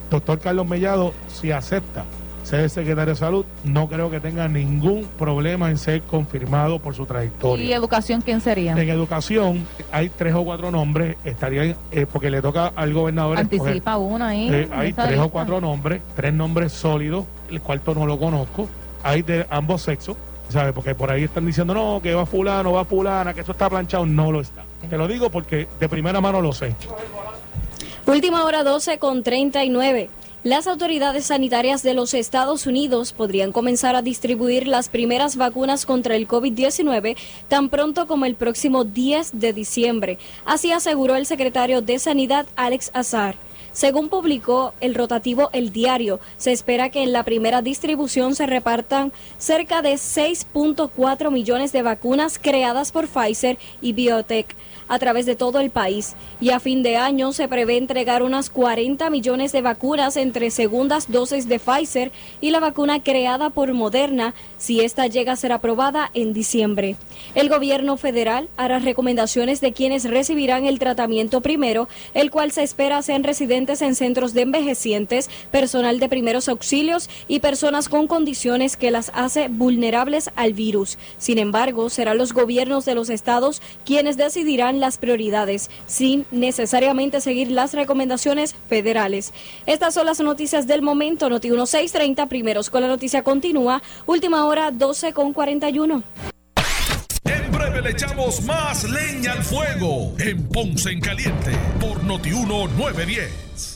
Doctor 0.09 0.39
Carlos 0.39 0.65
Mellado, 0.65 1.13
si 1.27 1.51
acepta 1.51 2.05
ser 2.43 2.61
el 2.61 2.69
secretario 2.69 3.13
de 3.13 3.19
salud, 3.19 3.45
no 3.65 3.89
creo 3.89 4.09
que 4.09 4.21
tenga 4.21 4.47
ningún 4.47 5.05
problema 5.19 5.69
en 5.69 5.77
ser 5.77 6.01
confirmado 6.03 6.79
por 6.79 6.95
su 6.95 7.05
trayectoria. 7.05 7.65
¿Y 7.65 7.73
educación 7.73 8.21
quién 8.21 8.39
sería? 8.39 8.71
En 8.71 8.89
educación 8.89 9.65
hay 9.91 10.07
tres 10.07 10.33
o 10.33 10.45
cuatro 10.45 10.71
nombres, 10.71 11.17
estarían, 11.25 11.75
eh, 11.91 12.05
porque 12.09 12.29
le 12.29 12.41
toca 12.41 12.67
al 12.67 12.93
gobernador. 12.93 13.37
Anticipa 13.37 13.97
uno 13.97 14.23
ahí. 14.23 14.47
Eh, 14.49 14.69
hay 14.71 14.93
tres 14.93 15.19
o 15.19 15.27
cuatro 15.27 15.59
nombres, 15.59 16.01
tres 16.15 16.33
nombres 16.33 16.71
sólidos, 16.71 17.25
el 17.49 17.59
cuarto 17.59 17.93
no 17.93 18.05
lo 18.05 18.17
conozco. 18.17 18.69
Hay 19.05 19.21
de 19.21 19.45
ambos 19.51 19.83
sexos, 19.83 20.17
¿sabes? 20.49 20.73
Porque 20.73 20.95
por 20.95 21.11
ahí 21.11 21.25
están 21.25 21.45
diciendo, 21.45 21.75
no, 21.75 22.01
que 22.01 22.15
va 22.15 22.25
fulano, 22.25 22.71
va 22.71 22.85
fulana, 22.85 23.35
que 23.35 23.41
eso 23.41 23.51
está 23.51 23.69
planchado. 23.69 24.03
No 24.07 24.31
lo 24.31 24.41
está. 24.41 24.63
Te 24.89 24.97
lo 24.97 25.07
digo 25.07 25.29
porque 25.29 25.67
de 25.79 25.87
primera 25.87 26.19
mano 26.19 26.41
lo 26.41 26.51
sé. 26.53 26.75
Última 28.07 28.43
hora 28.43 28.63
12 28.63 28.97
con 28.97 29.21
39. 29.21 30.09
Las 30.43 30.65
autoridades 30.65 31.27
sanitarias 31.27 31.83
de 31.83 31.93
los 31.93 32.15
Estados 32.15 32.65
Unidos 32.65 33.13
podrían 33.13 33.51
comenzar 33.51 33.95
a 33.95 34.01
distribuir 34.01 34.65
las 34.65 34.89
primeras 34.89 35.35
vacunas 35.35 35.85
contra 35.85 36.15
el 36.15 36.27
COVID-19 36.27 37.15
tan 37.47 37.69
pronto 37.69 38.07
como 38.07 38.25
el 38.25 38.33
próximo 38.33 38.85
10 38.85 39.39
de 39.39 39.53
diciembre. 39.53 40.17
Así 40.45 40.71
aseguró 40.71 41.15
el 41.15 41.27
secretario 41.27 41.81
de 41.81 41.99
Sanidad 41.99 42.47
Alex 42.55 42.89
Azar. 42.95 43.35
Según 43.75 44.07
publicó 44.07 44.73
el 44.79 44.95
rotativo 44.95 45.49
El 45.51 45.73
Diario, 45.73 46.21
se 46.37 46.53
espera 46.53 46.91
que 46.91 47.03
en 47.03 47.11
la 47.11 47.23
primera 47.23 47.61
distribución 47.61 48.33
se 48.33 48.45
repartan 48.45 49.11
cerca 49.37 49.81
de 49.81 49.95
6.4 49.95 51.29
millones 51.29 51.73
de 51.73 51.81
vacunas 51.81 52.39
creadas 52.41 52.93
por 52.93 53.09
Pfizer 53.09 53.57
y 53.81 53.91
Biotech 53.91 54.55
a 54.87 54.99
través 54.99 55.25
de 55.25 55.35
todo 55.35 55.59
el 55.59 55.69
país 55.69 56.15
y 56.39 56.49
a 56.51 56.59
fin 56.59 56.83
de 56.83 56.97
año 56.97 57.33
se 57.33 57.47
prevé 57.47 57.77
entregar 57.77 58.23
unas 58.23 58.49
40 58.49 59.09
millones 59.09 59.51
de 59.51 59.61
vacunas 59.61 60.17
entre 60.17 60.51
segundas 60.51 61.11
dosis 61.11 61.47
de 61.47 61.59
Pfizer 61.59 62.11
y 62.41 62.51
la 62.51 62.59
vacuna 62.59 63.01
creada 63.01 63.49
por 63.49 63.73
Moderna 63.73 64.33
si 64.57 64.81
esta 64.81 65.07
llega 65.07 65.33
a 65.33 65.35
ser 65.35 65.51
aprobada 65.51 66.11
en 66.13 66.33
diciembre. 66.33 66.95
El 67.33 67.49
gobierno 67.49 67.97
federal 67.97 68.49
hará 68.57 68.79
recomendaciones 68.79 69.61
de 69.61 69.73
quienes 69.73 70.05
recibirán 70.05 70.65
el 70.65 70.79
tratamiento 70.79 71.41
primero, 71.41 71.87
el 72.13 72.31
cual 72.31 72.51
se 72.51 72.63
espera 72.63 73.01
sean 73.01 73.23
residentes 73.23 73.81
en 73.81 73.95
centros 73.95 74.33
de 74.33 74.41
envejecientes, 74.41 75.29
personal 75.51 75.99
de 75.99 76.09
primeros 76.09 76.49
auxilios 76.49 77.09
y 77.27 77.39
personas 77.39 77.89
con 77.89 78.07
condiciones 78.07 78.77
que 78.77 78.91
las 78.91 79.11
hace 79.13 79.47
vulnerables 79.47 80.31
al 80.35 80.53
virus. 80.53 80.97
Sin 81.17 81.37
embargo, 81.37 81.89
serán 81.89 82.17
los 82.17 82.33
gobiernos 82.33 82.85
de 82.85 82.95
los 82.95 83.09
estados 83.09 83.61
quienes 83.85 84.17
decidirán 84.17 84.74
las 84.79 84.97
prioridades, 84.97 85.69
sin 85.85 86.25
necesariamente 86.31 87.21
seguir 87.21 87.51
las 87.51 87.73
recomendaciones 87.73 88.55
federales. 88.67 89.33
Estas 89.65 89.93
son 89.93 90.05
las 90.05 90.19
noticias 90.19 90.67
del 90.67 90.81
momento. 90.81 91.29
Noti 91.29 91.49
1630, 91.49 92.27
primeros 92.27 92.69
con 92.69 92.81
la 92.81 92.87
noticia 92.87 93.23
continúa. 93.23 93.81
Última 94.05 94.45
hora 94.45 94.71
12 94.71 95.13
con 95.13 95.33
41. 95.33 96.03
En 97.25 97.51
breve 97.51 97.81
le 97.81 97.89
echamos 97.91 98.41
más 98.43 98.83
leña 98.83 99.31
al 99.33 99.43
fuego 99.43 100.13
en 100.19 100.47
Ponce 100.47 100.91
en 100.91 101.01
Caliente 101.01 101.51
por 101.79 102.03
Notiuno 102.03 102.67
910. 102.67 103.75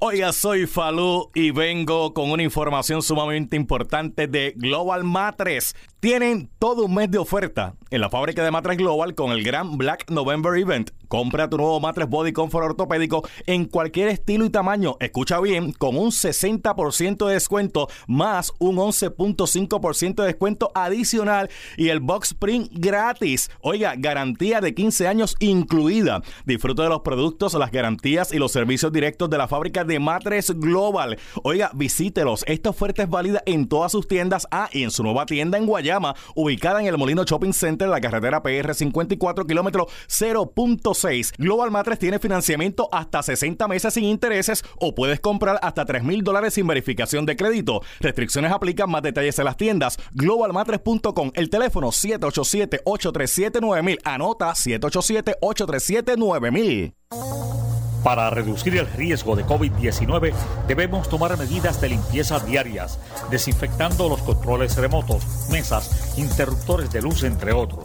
Oiga, 0.00 0.32
soy 0.32 0.68
Falú 0.68 1.28
y 1.34 1.50
vengo 1.50 2.14
con 2.14 2.30
una 2.30 2.44
información 2.44 3.02
sumamente 3.02 3.56
importante 3.56 4.28
de 4.28 4.54
Global 4.54 5.02
Matres. 5.02 5.74
Tienen 5.98 6.48
todo 6.60 6.84
un 6.84 6.94
mes 6.94 7.10
de 7.10 7.18
oferta 7.18 7.74
en 7.90 8.02
la 8.02 8.08
fábrica 8.08 8.44
de 8.44 8.52
Matres 8.52 8.78
Global 8.78 9.16
con 9.16 9.32
el 9.32 9.42
gran 9.42 9.76
Black 9.76 10.08
November 10.08 10.56
Event. 10.56 10.92
Compra 11.08 11.48
tu 11.48 11.56
nuevo 11.56 11.80
Matres 11.80 12.08
Body 12.08 12.32
Comfort 12.32 12.66
ortopédico 12.66 13.26
en 13.46 13.64
cualquier 13.64 14.08
estilo 14.08 14.44
y 14.44 14.50
tamaño. 14.50 14.96
Escucha 15.00 15.40
bien, 15.40 15.72
con 15.72 15.96
un 15.96 16.10
60% 16.10 17.26
de 17.26 17.32
descuento 17.32 17.88
más 18.06 18.52
un 18.58 18.76
11.5% 18.76 20.14
de 20.16 20.26
descuento 20.26 20.70
adicional 20.74 21.48
y 21.76 21.88
el 21.88 22.00
box 22.00 22.34
print 22.34 22.70
gratis. 22.72 23.50
Oiga, 23.60 23.94
garantía 23.96 24.60
de 24.60 24.74
15 24.74 25.08
años 25.08 25.36
incluida. 25.40 26.22
Disfruta 26.44 26.82
de 26.82 26.90
los 26.90 27.00
productos, 27.00 27.54
las 27.54 27.72
garantías 27.72 28.32
y 28.32 28.38
los 28.38 28.52
servicios 28.52 28.92
directos 28.92 29.30
de 29.30 29.38
la 29.38 29.48
fábrica 29.48 29.84
de 29.84 29.98
Matres 29.98 30.50
Global. 30.58 31.18
Oiga, 31.42 31.70
visítelos. 31.74 32.44
Esta 32.46 32.70
oferta 32.70 33.02
es 33.02 33.08
válida 33.08 33.42
en 33.46 33.66
todas 33.68 33.92
sus 33.92 34.06
tiendas. 34.06 34.46
Ah, 34.50 34.68
y 34.72 34.82
en 34.82 34.90
su 34.90 35.02
nueva 35.02 35.24
tienda 35.24 35.56
en 35.56 35.66
Guayama, 35.66 36.14
ubicada 36.34 36.80
en 36.80 36.86
el 36.86 36.98
Molino 36.98 37.24
Shopping 37.24 37.52
Center, 37.52 37.88
la 37.88 38.00
carretera 38.00 38.42
PR 38.42 38.74
54, 38.74 39.46
kilómetro 39.46 39.86
0.6. 40.98 41.32
Global 41.38 41.70
Matres 41.70 41.98
tiene 41.98 42.18
financiamiento 42.18 42.88
hasta 42.92 43.22
60 43.22 43.66
meses 43.68 43.94
sin 43.94 44.04
intereses 44.04 44.64
o 44.80 44.94
puedes 44.94 45.20
comprar 45.20 45.58
hasta 45.62 45.84
3 45.84 46.02
mil 46.02 46.22
dólares 46.22 46.54
sin 46.54 46.66
verificación 46.66 47.26
de 47.26 47.36
crédito. 47.36 47.82
Restricciones 48.00 48.50
aplican 48.52 48.90
más 48.90 49.02
detalles 49.02 49.38
en 49.38 49.44
las 49.44 49.56
tiendas. 49.56 49.98
Globalmatres.com. 50.12 51.30
El 51.34 51.50
teléfono 51.50 51.88
787-837-9000. 51.88 53.98
Anota 54.04 54.52
787-837-9000. 54.52 56.94
Para 58.04 58.30
reducir 58.30 58.76
el 58.76 58.86
riesgo 58.86 59.34
de 59.36 59.44
COVID-19 59.44 60.32
debemos 60.66 61.08
tomar 61.08 61.36
medidas 61.36 61.80
de 61.80 61.90
limpieza 61.90 62.38
diarias, 62.38 62.98
desinfectando 63.30 64.08
los 64.08 64.22
controles 64.22 64.76
remotos, 64.76 65.24
mesas, 65.50 66.16
interruptores 66.16 66.92
de 66.92 67.02
luz, 67.02 67.24
entre 67.24 67.52
otros. 67.52 67.84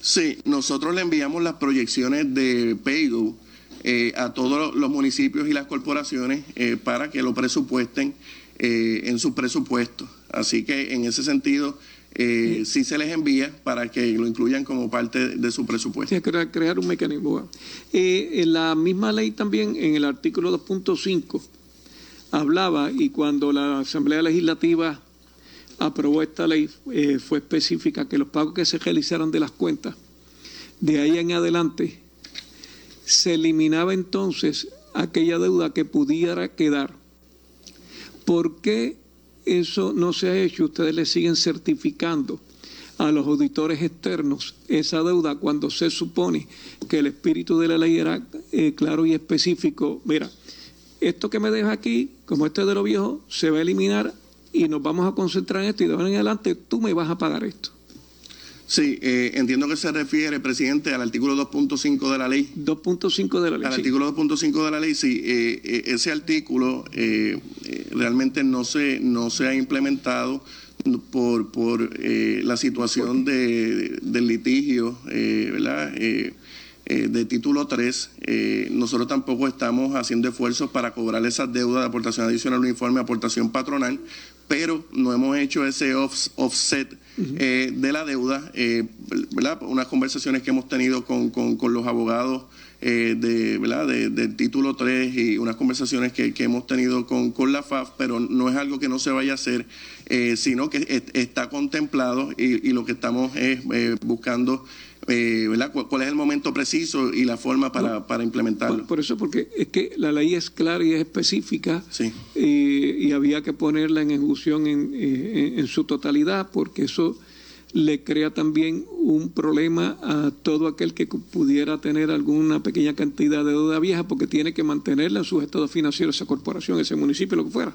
Sí, 0.00 0.38
nosotros 0.44 0.94
le 0.94 1.00
enviamos 1.00 1.42
las 1.42 1.54
proyecciones 1.54 2.34
de 2.34 2.76
PayGo 2.82 3.36
eh, 3.84 4.12
a 4.16 4.34
todos 4.34 4.74
los 4.74 4.90
municipios 4.90 5.48
y 5.48 5.52
las 5.52 5.66
corporaciones 5.66 6.44
para 6.84 7.10
que 7.10 7.22
lo 7.22 7.32
presupuesten 7.34 8.14
en 8.58 9.18
sus 9.18 9.32
presupuestos. 9.32 10.08
Así 10.30 10.64
que 10.64 10.94
en 10.94 11.04
ese 11.04 11.22
sentido 11.22 11.78
eh, 12.18 12.62
sí 12.64 12.82
se 12.82 12.96
les 12.96 13.12
envía 13.12 13.52
para 13.62 13.90
que 13.90 14.12
lo 14.16 14.26
incluyan 14.26 14.64
como 14.64 14.90
parte 14.90 15.36
de 15.36 15.50
su 15.50 15.66
presupuesto. 15.66 16.14
Sí, 16.14 16.22
crear, 16.22 16.50
crear 16.50 16.78
un 16.78 16.86
mecanismo. 16.86 17.46
Eh, 17.92 18.30
en 18.42 18.54
la 18.54 18.74
misma 18.74 19.12
ley 19.12 19.32
también, 19.32 19.76
en 19.76 19.96
el 19.96 20.04
artículo 20.04 20.50
2.5, 20.58 21.42
hablaba 22.30 22.90
y 22.90 23.10
cuando 23.10 23.52
la 23.52 23.80
Asamblea 23.80 24.22
Legislativa 24.22 24.98
aprobó 25.78 26.22
esta 26.22 26.46
ley, 26.46 26.70
eh, 26.90 27.18
fue 27.18 27.38
específica 27.38 28.08
que 28.08 28.16
los 28.16 28.28
pagos 28.28 28.54
que 28.54 28.64
se 28.64 28.78
realizaran 28.78 29.30
de 29.30 29.40
las 29.40 29.50
cuentas, 29.50 29.94
de 30.80 31.00
ahí 31.00 31.18
en 31.18 31.32
adelante, 31.32 32.00
se 33.04 33.34
eliminaba 33.34 33.92
entonces 33.92 34.68
aquella 34.94 35.38
deuda 35.38 35.74
que 35.74 35.84
pudiera 35.84 36.48
quedar. 36.48 36.94
¿Por 38.24 38.62
qué 38.62 38.96
eso 39.46 39.92
no 39.94 40.12
se 40.12 40.28
ha 40.28 40.36
hecho? 40.36 40.64
Ustedes 40.66 40.94
le 40.94 41.06
siguen 41.06 41.36
certificando 41.36 42.40
a 42.98 43.12
los 43.12 43.26
auditores 43.26 43.82
externos 43.82 44.54
esa 44.68 45.02
deuda 45.02 45.36
cuando 45.36 45.70
se 45.70 45.90
supone 45.90 46.48
que 46.88 46.98
el 46.98 47.06
espíritu 47.06 47.58
de 47.58 47.68
la 47.68 47.78
ley 47.78 47.98
era 47.98 48.22
eh, 48.52 48.74
claro 48.74 49.06
y 49.06 49.12
específico. 49.12 50.00
Mira, 50.04 50.30
esto 51.00 51.30
que 51.30 51.38
me 51.38 51.50
deja 51.50 51.72
aquí, 51.72 52.10
como 52.24 52.46
este 52.46 52.64
de 52.64 52.74
lo 52.74 52.82
viejo, 52.82 53.20
se 53.28 53.50
va 53.50 53.58
a 53.58 53.62
eliminar 53.62 54.14
y 54.52 54.68
nos 54.68 54.82
vamos 54.82 55.06
a 55.06 55.14
concentrar 55.14 55.62
en 55.62 55.70
esto 55.70 55.84
y 55.84 55.86
de 55.86 55.92
ahora 55.92 56.08
en 56.08 56.14
adelante 56.14 56.54
tú 56.54 56.80
me 56.80 56.92
vas 56.92 57.10
a 57.10 57.18
pagar 57.18 57.44
esto. 57.44 57.75
Sí, 58.68 58.98
eh, 59.00 59.30
entiendo 59.34 59.68
que 59.68 59.76
se 59.76 59.92
refiere, 59.92 60.40
presidente, 60.40 60.92
al 60.92 61.00
artículo 61.02 61.36
2.5 61.36 62.10
de 62.10 62.18
la 62.18 62.28
ley. 62.28 62.50
2.5 62.56 63.40
de 63.40 63.50
la 63.52 63.58
ley. 63.58 63.66
Al 63.66 63.72
sí. 63.74 63.80
artículo 63.80 64.12
2.5 64.14 64.64
de 64.64 64.70
la 64.72 64.80
ley, 64.80 64.94
sí. 64.96 65.20
eh, 65.24 65.60
eh, 65.62 65.82
ese 65.86 66.10
artículo 66.10 66.84
eh, 66.92 67.38
realmente 67.92 68.42
no 68.42 68.64
se, 68.64 68.98
no 69.00 69.30
se 69.30 69.46
ha 69.46 69.54
implementado 69.54 70.42
por, 71.12 71.50
por 71.52 71.90
la 72.00 72.56
situación 72.56 73.24
de, 73.24 73.98
del 74.02 74.26
litigio, 74.26 74.98
eh, 75.10 75.50
¿verdad? 75.52 75.92
Eh, 75.96 76.34
de 77.08 77.24
título 77.24 77.66
3, 77.66 78.10
eh, 78.20 78.68
nosotros 78.70 79.08
tampoco 79.08 79.48
estamos 79.48 79.96
haciendo 79.96 80.28
esfuerzos 80.28 80.70
para 80.70 80.94
cobrar 80.94 81.26
esas 81.26 81.52
deudas 81.52 81.82
de 81.82 81.88
aportación 81.88 82.26
adicional 82.28 82.60
uniforme, 82.60 83.00
aportación 83.00 83.50
patronal, 83.50 83.98
pero 84.46 84.84
no 84.92 85.12
hemos 85.12 85.36
hecho 85.36 85.66
ese 85.66 85.96
off- 85.96 86.28
offset 86.36 86.96
eh, 87.18 87.72
de 87.74 87.92
la 87.92 88.04
deuda, 88.04 88.50
eh, 88.54 88.84
¿verdad? 89.32 89.58
Unas 89.62 89.86
conversaciones 89.86 90.42
que 90.42 90.50
hemos 90.50 90.68
tenido 90.68 91.04
con, 91.04 91.30
con- 91.30 91.72
los 91.72 91.86
abogados 91.86 92.44
eh, 92.82 93.16
de, 93.18 93.56
¿verdad? 93.58 93.86
De- 93.86 94.10
del 94.10 94.36
título 94.36 94.76
3 94.76 95.14
y 95.16 95.38
unas 95.38 95.56
conversaciones 95.56 96.12
que, 96.12 96.34
que 96.34 96.44
hemos 96.44 96.66
tenido 96.66 97.06
con, 97.06 97.30
con 97.32 97.52
la 97.52 97.62
FAF, 97.62 97.90
pero 97.96 98.20
no 98.20 98.48
es 98.50 98.56
algo 98.56 98.78
que 98.78 98.88
no 98.88 98.98
se 98.98 99.10
vaya 99.10 99.32
a 99.32 99.34
hacer, 99.36 99.66
eh, 100.06 100.36
sino 100.36 100.68
que 100.68 100.78
est- 100.88 101.16
está 101.16 101.48
contemplado 101.48 102.32
y, 102.36 102.68
y 102.68 102.72
lo 102.72 102.84
que 102.84 102.92
estamos 102.92 103.34
es 103.36 103.60
eh, 103.72 103.96
buscando. 104.04 104.64
Eh, 105.08 105.46
¿verdad? 105.48 105.72
¿Cuál, 105.72 105.88
cuál 105.88 106.02
es 106.02 106.08
el 106.08 106.14
momento 106.14 106.52
preciso 106.52 107.12
y 107.12 107.24
la 107.24 107.36
forma 107.36 107.70
para, 107.72 108.06
para 108.06 108.24
implementarlo? 108.24 108.78
Por, 108.78 108.86
por 108.86 109.00
eso, 109.00 109.16
porque 109.16 109.48
es 109.56 109.68
que 109.68 109.92
la 109.96 110.10
ley 110.12 110.34
es 110.34 110.50
clara 110.50 110.84
y 110.84 110.92
es 110.92 111.00
específica 111.00 111.82
Sí. 111.90 112.12
eh, 112.34 112.96
y 113.00 113.12
había 113.12 113.42
que 113.42 113.52
ponerla 113.52 114.02
en 114.02 114.10
ejecución 114.10 114.66
en, 114.66 114.92
eh, 114.94 115.52
en- 115.54 115.58
en 115.60 115.66
su 115.66 115.84
totalidad, 115.84 116.50
porque 116.52 116.84
eso 116.84 117.18
le 117.72 118.02
crea 118.04 118.30
también 118.32 118.86
un 118.98 119.28
problema 119.30 119.98
a 120.02 120.30
todo 120.42 120.66
aquel 120.66 120.94
que 120.94 121.06
pudiera 121.06 121.78
tener 121.80 122.10
alguna 122.10 122.62
pequeña 122.62 122.94
cantidad 122.94 123.44
de 123.44 123.50
deuda 123.50 123.78
vieja, 123.80 124.08
porque 124.08 124.26
tiene 124.26 124.54
que 124.54 124.62
mantenerla 124.62 125.18
en 125.18 125.24
sus 125.24 125.42
estados 125.42 125.70
financieros, 125.70 126.16
esa 126.16 126.24
corporación, 126.26 126.80
ese 126.80 126.96
municipio, 126.96 127.36
lo 127.36 127.44
que 127.44 127.50
fuera. 127.50 127.74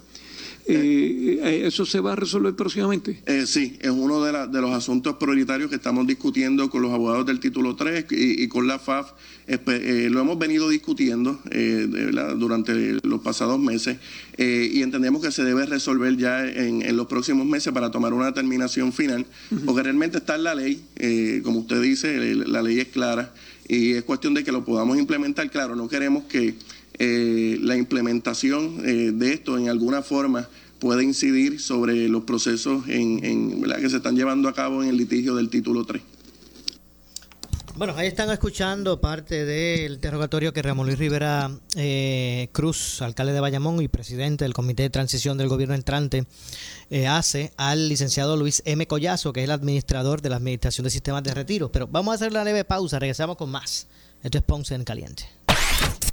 Eh, 0.68 1.40
eh, 1.44 1.64
¿Eso 1.68 1.86
se 1.86 2.00
va 2.00 2.14
a 2.14 2.16
resolver 2.16 2.54
próximamente? 2.56 3.22
Eh, 3.26 3.46
sí, 3.48 3.78
es 3.82 3.90
uno 3.90 4.24
de, 4.24 4.32
la- 4.32 4.48
de 4.48 4.62
los 4.62 4.72
asuntos 4.72 5.16
prioritarios 5.18 5.70
que 5.70 5.76
estamos 5.76 6.06
discutiendo 6.08 6.70
con 6.70 6.82
los 6.82 6.92
abogados 6.92 7.26
del 7.26 7.40
título 7.40 7.76
3 7.76 8.06
y, 8.12 8.44
y 8.44 8.48
con 8.48 8.68
la 8.68 8.80
FAF. 8.80 9.12
Eh, 9.48 10.08
lo 10.10 10.22
hemos 10.22 10.38
venido 10.40 10.70
discutiendo 10.70 11.40
eh, 11.52 11.88
de 11.90 12.12
durante 12.36 13.00
los 13.06 13.22
pasados 13.22 13.60
meses 13.60 13.98
eh, 14.38 14.70
y 14.72 14.82
entendemos 14.82 15.22
que 15.22 15.32
se 15.32 15.44
debe 15.44 15.66
resolver 15.66 16.16
ya 16.16 16.46
en, 16.48 16.82
en 16.84 16.96
los 16.96 17.08
próximos 17.08 17.46
meses 17.46 17.74
para 17.74 17.92
tomar 17.92 18.14
una 18.14 18.28
determinación 18.28 18.94
final, 18.94 19.26
porque 19.66 19.84
realmente 19.84 20.20
está 20.20 20.36
en 20.36 20.44
la 20.44 20.56
ley, 20.56 20.82
eh, 20.98 21.42
como 21.44 21.60
usted 21.60 21.82
dice, 21.82 22.36
la 22.36 22.62
ley 22.62 22.80
es 22.80 22.88
clara 22.90 23.34
y 23.68 23.94
es 23.94 24.04
cuestión 24.04 24.34
de 24.34 24.44
que 24.44 24.52
lo 24.52 24.64
podamos 24.64 24.98
implementar. 24.98 25.50
Claro, 25.50 25.76
no 25.76 25.88
queremos 25.90 26.26
que 26.26 26.56
eh, 27.00 27.58
la 27.62 27.78
implementación 27.78 28.82
eh, 28.86 29.12
de 29.14 29.34
esto 29.34 29.58
en 29.58 29.70
alguna 29.70 30.02
forma 30.02 30.48
pueda 30.80 31.04
incidir 31.04 31.60
sobre 31.60 32.10
los 32.10 32.24
procesos 32.24 32.88
en, 32.88 33.24
en, 33.24 33.64
que 33.64 33.90
se 33.90 33.98
están 33.98 34.16
llevando 34.16 34.50
a 34.50 34.54
cabo 34.54 34.84
en 34.84 34.90
el 34.90 34.98
litigio 34.98 35.36
del 35.36 35.50
título 35.50 35.86
3. 35.86 36.02
Bueno, 37.76 37.96
ahí 37.96 38.08
están 38.08 38.30
escuchando 38.30 39.00
parte 39.00 39.46
del 39.46 39.94
interrogatorio 39.94 40.52
que 40.54 40.62
Ramón 40.62 40.88
Luis 40.88 41.00
Rivera 41.00 41.50
eh, 41.76 42.50
Cruz, 42.52 43.02
alcalde 43.02 43.34
de 43.34 43.40
Bayamón 43.40 43.82
y 43.82 43.88
presidente 43.88 44.44
del 44.44 44.54
Comité 44.54 44.84
de 44.84 44.90
Transición 44.90 45.38
del 45.38 45.48
Gobierno 45.48 45.74
entrante, 45.74 46.26
hace 47.08 47.54
al 47.58 47.88
licenciado 47.88 48.36
Luis 48.36 48.62
M. 48.66 48.86
Collazo, 48.86 49.32
que 49.32 49.40
es 49.40 49.46
el 49.46 49.52
administrador 49.52 50.22
de 50.22 50.30
la 50.30 50.36
Administración 50.36 50.84
de 50.84 50.92
Sistemas 50.92 51.24
de 51.24 51.34
Retiro. 51.34 51.72
Pero 51.72 51.88
vamos 51.88 52.12
a 52.12 52.16
hacer 52.16 52.30
una 52.30 52.44
leve 52.44 52.66
pausa, 52.66 53.00
regresamos 53.00 53.38
con 53.38 53.50
más. 53.50 53.88
Esto 54.24 54.38
es 54.38 54.44
Ponce 54.44 54.76
en 54.76 54.84
Caliente. 54.84 55.24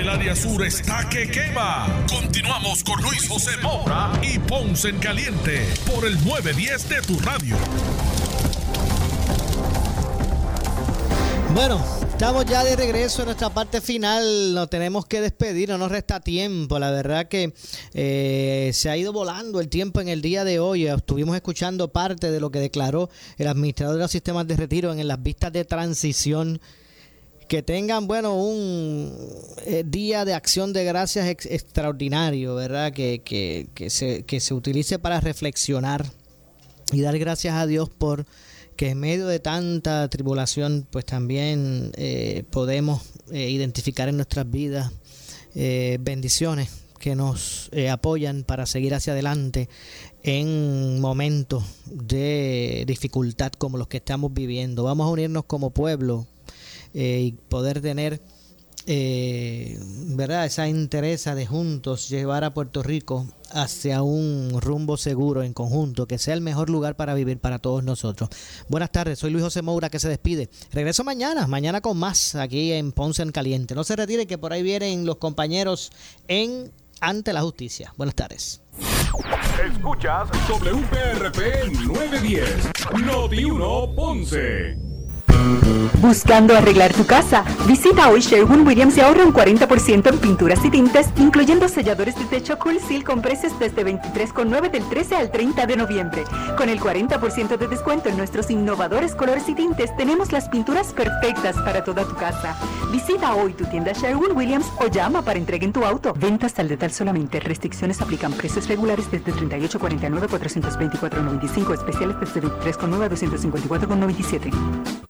El 0.00 0.08
área 0.08 0.34
sur 0.34 0.64
está 0.64 1.06
que 1.10 1.30
quema. 1.30 1.86
Continuamos 2.08 2.82
con 2.82 3.02
Luis 3.02 3.28
José 3.28 3.50
Moura 3.62 4.10
y 4.22 4.38
Ponce 4.38 4.88
en 4.88 4.98
Caliente 4.98 5.68
por 5.84 6.06
el 6.06 6.14
910 6.24 6.88
de 6.88 7.02
tu 7.02 7.18
radio. 7.18 7.54
Bueno, 11.54 11.84
estamos 12.08 12.46
ya 12.46 12.64
de 12.64 12.76
regreso 12.76 13.20
en 13.20 13.26
nuestra 13.26 13.50
parte 13.50 13.82
final. 13.82 14.54
Nos 14.54 14.70
tenemos 14.70 15.04
que 15.04 15.20
despedir, 15.20 15.68
no 15.68 15.76
nos 15.76 15.92
resta 15.92 16.20
tiempo. 16.20 16.78
La 16.78 16.90
verdad 16.90 17.28
que 17.28 17.52
eh, 17.92 18.70
se 18.72 18.88
ha 18.88 18.96
ido 18.96 19.12
volando 19.12 19.60
el 19.60 19.68
tiempo 19.68 20.00
en 20.00 20.08
el 20.08 20.22
día 20.22 20.44
de 20.44 20.60
hoy. 20.60 20.86
Estuvimos 20.86 21.36
escuchando 21.36 21.92
parte 21.92 22.30
de 22.30 22.40
lo 22.40 22.50
que 22.50 22.58
declaró 22.58 23.10
el 23.36 23.48
administrador 23.48 23.96
de 23.96 24.00
los 24.00 24.10
sistemas 24.10 24.46
de 24.46 24.56
retiro 24.56 24.94
en 24.94 25.06
las 25.06 25.22
vistas 25.22 25.52
de 25.52 25.66
transición 25.66 26.58
que 27.50 27.64
tengan, 27.64 28.06
bueno, 28.06 28.36
un 28.36 29.12
eh, 29.66 29.82
día 29.84 30.24
de 30.24 30.34
acción 30.34 30.72
de 30.72 30.84
gracias 30.84 31.26
extraordinario, 31.26 32.54
¿verdad? 32.54 32.92
Que, 32.92 33.22
que, 33.24 33.90
se, 33.90 34.22
que 34.22 34.38
se 34.38 34.54
utilice 34.54 35.00
para 35.00 35.18
reflexionar 35.18 36.06
y 36.92 37.00
dar 37.00 37.18
gracias 37.18 37.56
a 37.56 37.66
Dios 37.66 37.90
por 37.90 38.24
que 38.76 38.90
en 38.90 39.00
medio 39.00 39.26
de 39.26 39.40
tanta 39.40 40.08
tribulación, 40.08 40.86
pues 40.92 41.04
también 41.04 41.90
eh, 41.96 42.44
podemos 42.50 43.02
eh, 43.32 43.50
identificar 43.50 44.08
en 44.08 44.14
nuestras 44.14 44.48
vidas 44.48 44.92
bendiciones 45.52 46.70
que 47.00 47.16
nos 47.16 47.68
apoyan 47.90 48.44
para 48.44 48.66
seguir 48.66 48.94
hacia 48.94 49.14
adelante 49.14 49.68
en 50.22 51.00
momentos 51.00 51.64
de 51.86 52.84
dificultad 52.86 53.50
como 53.58 53.76
los 53.76 53.88
que 53.88 53.96
estamos 53.96 54.32
viviendo. 54.32 54.84
Vamos 54.84 55.08
a 55.08 55.10
unirnos 55.10 55.44
como 55.46 55.70
pueblo, 55.70 56.28
eh, 56.94 57.20
y 57.22 57.32
poder 57.32 57.80
tener 57.80 58.20
eh, 58.86 59.78
verdad 59.80 60.46
esa 60.46 60.66
interés 60.66 61.24
de 61.24 61.46
juntos 61.46 62.08
llevar 62.08 62.44
a 62.44 62.54
Puerto 62.54 62.82
Rico 62.82 63.26
hacia 63.52 64.02
un 64.02 64.58
rumbo 64.60 64.96
seguro 64.96 65.42
en 65.42 65.52
conjunto, 65.52 66.06
que 66.06 66.18
sea 66.18 66.34
el 66.34 66.40
mejor 66.40 66.70
lugar 66.70 66.96
para 66.96 67.14
vivir 67.14 67.38
para 67.38 67.58
todos 67.58 67.84
nosotros. 67.84 68.30
Buenas 68.68 68.90
tardes, 68.90 69.18
soy 69.18 69.30
Luis 69.30 69.44
José 69.44 69.62
Moura 69.62 69.90
que 69.90 69.98
se 69.98 70.08
despide. 70.08 70.48
Regreso 70.72 71.04
mañana, 71.04 71.46
mañana 71.46 71.80
con 71.80 71.98
más 71.98 72.34
aquí 72.34 72.72
en 72.72 72.92
Ponce 72.92 73.22
en 73.22 73.32
Caliente. 73.32 73.74
No 73.74 73.84
se 73.84 73.96
retire 73.96 74.26
que 74.26 74.38
por 74.38 74.52
ahí 74.52 74.62
vienen 74.62 75.04
los 75.04 75.16
compañeros 75.16 75.92
en 76.28 76.72
Ante 77.00 77.32
la 77.32 77.42
Justicia. 77.42 77.92
Buenas 77.96 78.14
tardes. 78.14 78.60
Escuchas 79.72 80.28
WPRP 80.48 81.72
910, 81.86 82.70
Noti 83.04 83.44
1 83.44 83.94
Ponce. 83.94 84.89
Buscando 86.00 86.56
arreglar 86.56 86.94
tu 86.94 87.04
casa. 87.04 87.44
Visita 87.66 88.08
hoy 88.08 88.20
Sherwin 88.20 88.66
Williams 88.66 88.96
y 88.96 89.00
ahorra 89.00 89.24
un 89.24 89.34
40% 89.34 90.08
en 90.08 90.18
pinturas 90.18 90.64
y 90.64 90.70
tintes, 90.70 91.08
incluyendo 91.18 91.68
selladores 91.68 92.18
de 92.18 92.24
techo 92.24 92.58
Cool 92.58 92.80
Seal 92.80 93.04
con 93.04 93.20
precios 93.20 93.52
desde 93.58 93.84
23,9 93.84 94.70
del 94.70 94.88
13 94.88 95.16
al 95.16 95.30
30 95.30 95.66
de 95.66 95.76
noviembre. 95.76 96.24
Con 96.56 96.70
el 96.70 96.80
40% 96.80 97.58
de 97.58 97.68
descuento 97.68 98.08
en 98.08 98.16
nuestros 98.16 98.50
innovadores 98.50 99.14
colores 99.14 99.46
y 99.48 99.54
tintes, 99.54 99.94
tenemos 99.98 100.32
las 100.32 100.48
pinturas 100.48 100.94
perfectas 100.94 101.56
para 101.56 101.84
toda 101.84 102.04
tu 102.04 102.16
casa. 102.16 102.56
Visita 102.90 103.34
hoy 103.34 103.52
tu 103.52 103.66
tienda 103.66 103.92
Sherwin 103.92 104.34
Williams 104.34 104.66
o 104.80 104.86
llama 104.86 105.20
para 105.20 105.38
entrega 105.38 105.66
en 105.66 105.72
tu 105.72 105.84
auto. 105.84 106.14
Ventas 106.14 106.58
al 106.58 106.68
detalle 106.68 106.94
solamente. 106.94 107.40
Restricciones 107.40 108.00
aplican 108.00 108.32
precios 108.32 108.68
regulares 108.68 109.10
desde 109.10 109.32
38,49 109.32 110.28
424,95. 110.28 111.74
Especiales 111.74 112.16
desde 112.18 112.40
23,9 112.40 113.04
a 113.04 113.10
254,97. 113.10 115.09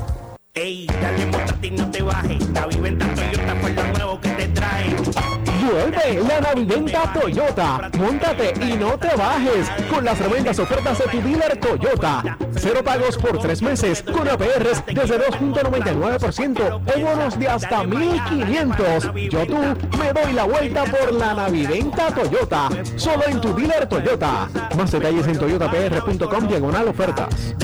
Ey, 0.53 0.85
dale 0.85 1.27
montate 1.27 1.67
y 1.67 1.71
no 1.71 1.89
te 1.89 2.01
bajes. 2.01 2.49
La 2.49 2.67
viventa 2.67 3.05
Toyota 3.15 3.55
fue 3.61 3.71
lo 3.71 3.83
nuevo 3.93 4.19
que 4.19 4.29
te 4.31 4.47
trae. 4.49 4.95
Vuelve 5.61 6.27
la 6.27 6.41
Naviventa 6.41 7.13
Toyota. 7.13 7.89
Móntate 7.97 8.53
y 8.61 8.73
no 8.73 8.97
te 8.97 9.15
bajes 9.15 9.69
con 9.89 10.03
las 10.03 10.17
tremendas 10.17 10.59
ofertas 10.59 10.97
de 10.97 11.05
tu 11.05 11.21
dealer 11.21 11.57
Toyota. 11.57 12.37
Cero 12.57 12.81
pagos 12.83 13.17
por 13.17 13.39
tres 13.39 13.61
meses 13.61 14.03
con 14.03 14.27
APRs 14.27 14.83
desde 14.87 15.19
2.99% 15.19 16.81
o 16.85 16.99
bonos 16.99 17.39
de 17.39 17.47
hasta 17.47 17.83
1.500. 17.83 19.29
Yo 19.29 19.45
tú 19.45 19.55
me 19.97 20.11
doy 20.11 20.33
la 20.33 20.43
vuelta 20.43 20.83
por 20.83 21.13
la 21.13 21.33
Naviventa 21.33 22.13
Toyota. 22.13 22.67
Solo 22.97 23.23
en 23.25 23.39
tu 23.39 23.55
dealer 23.55 23.87
Toyota. 23.87 24.49
Más 24.75 24.91
detalles 24.91 25.25
en 25.27 25.39
toyotapr.com 25.39 26.47
diagonal 26.49 26.89
ofertas. 26.89 27.55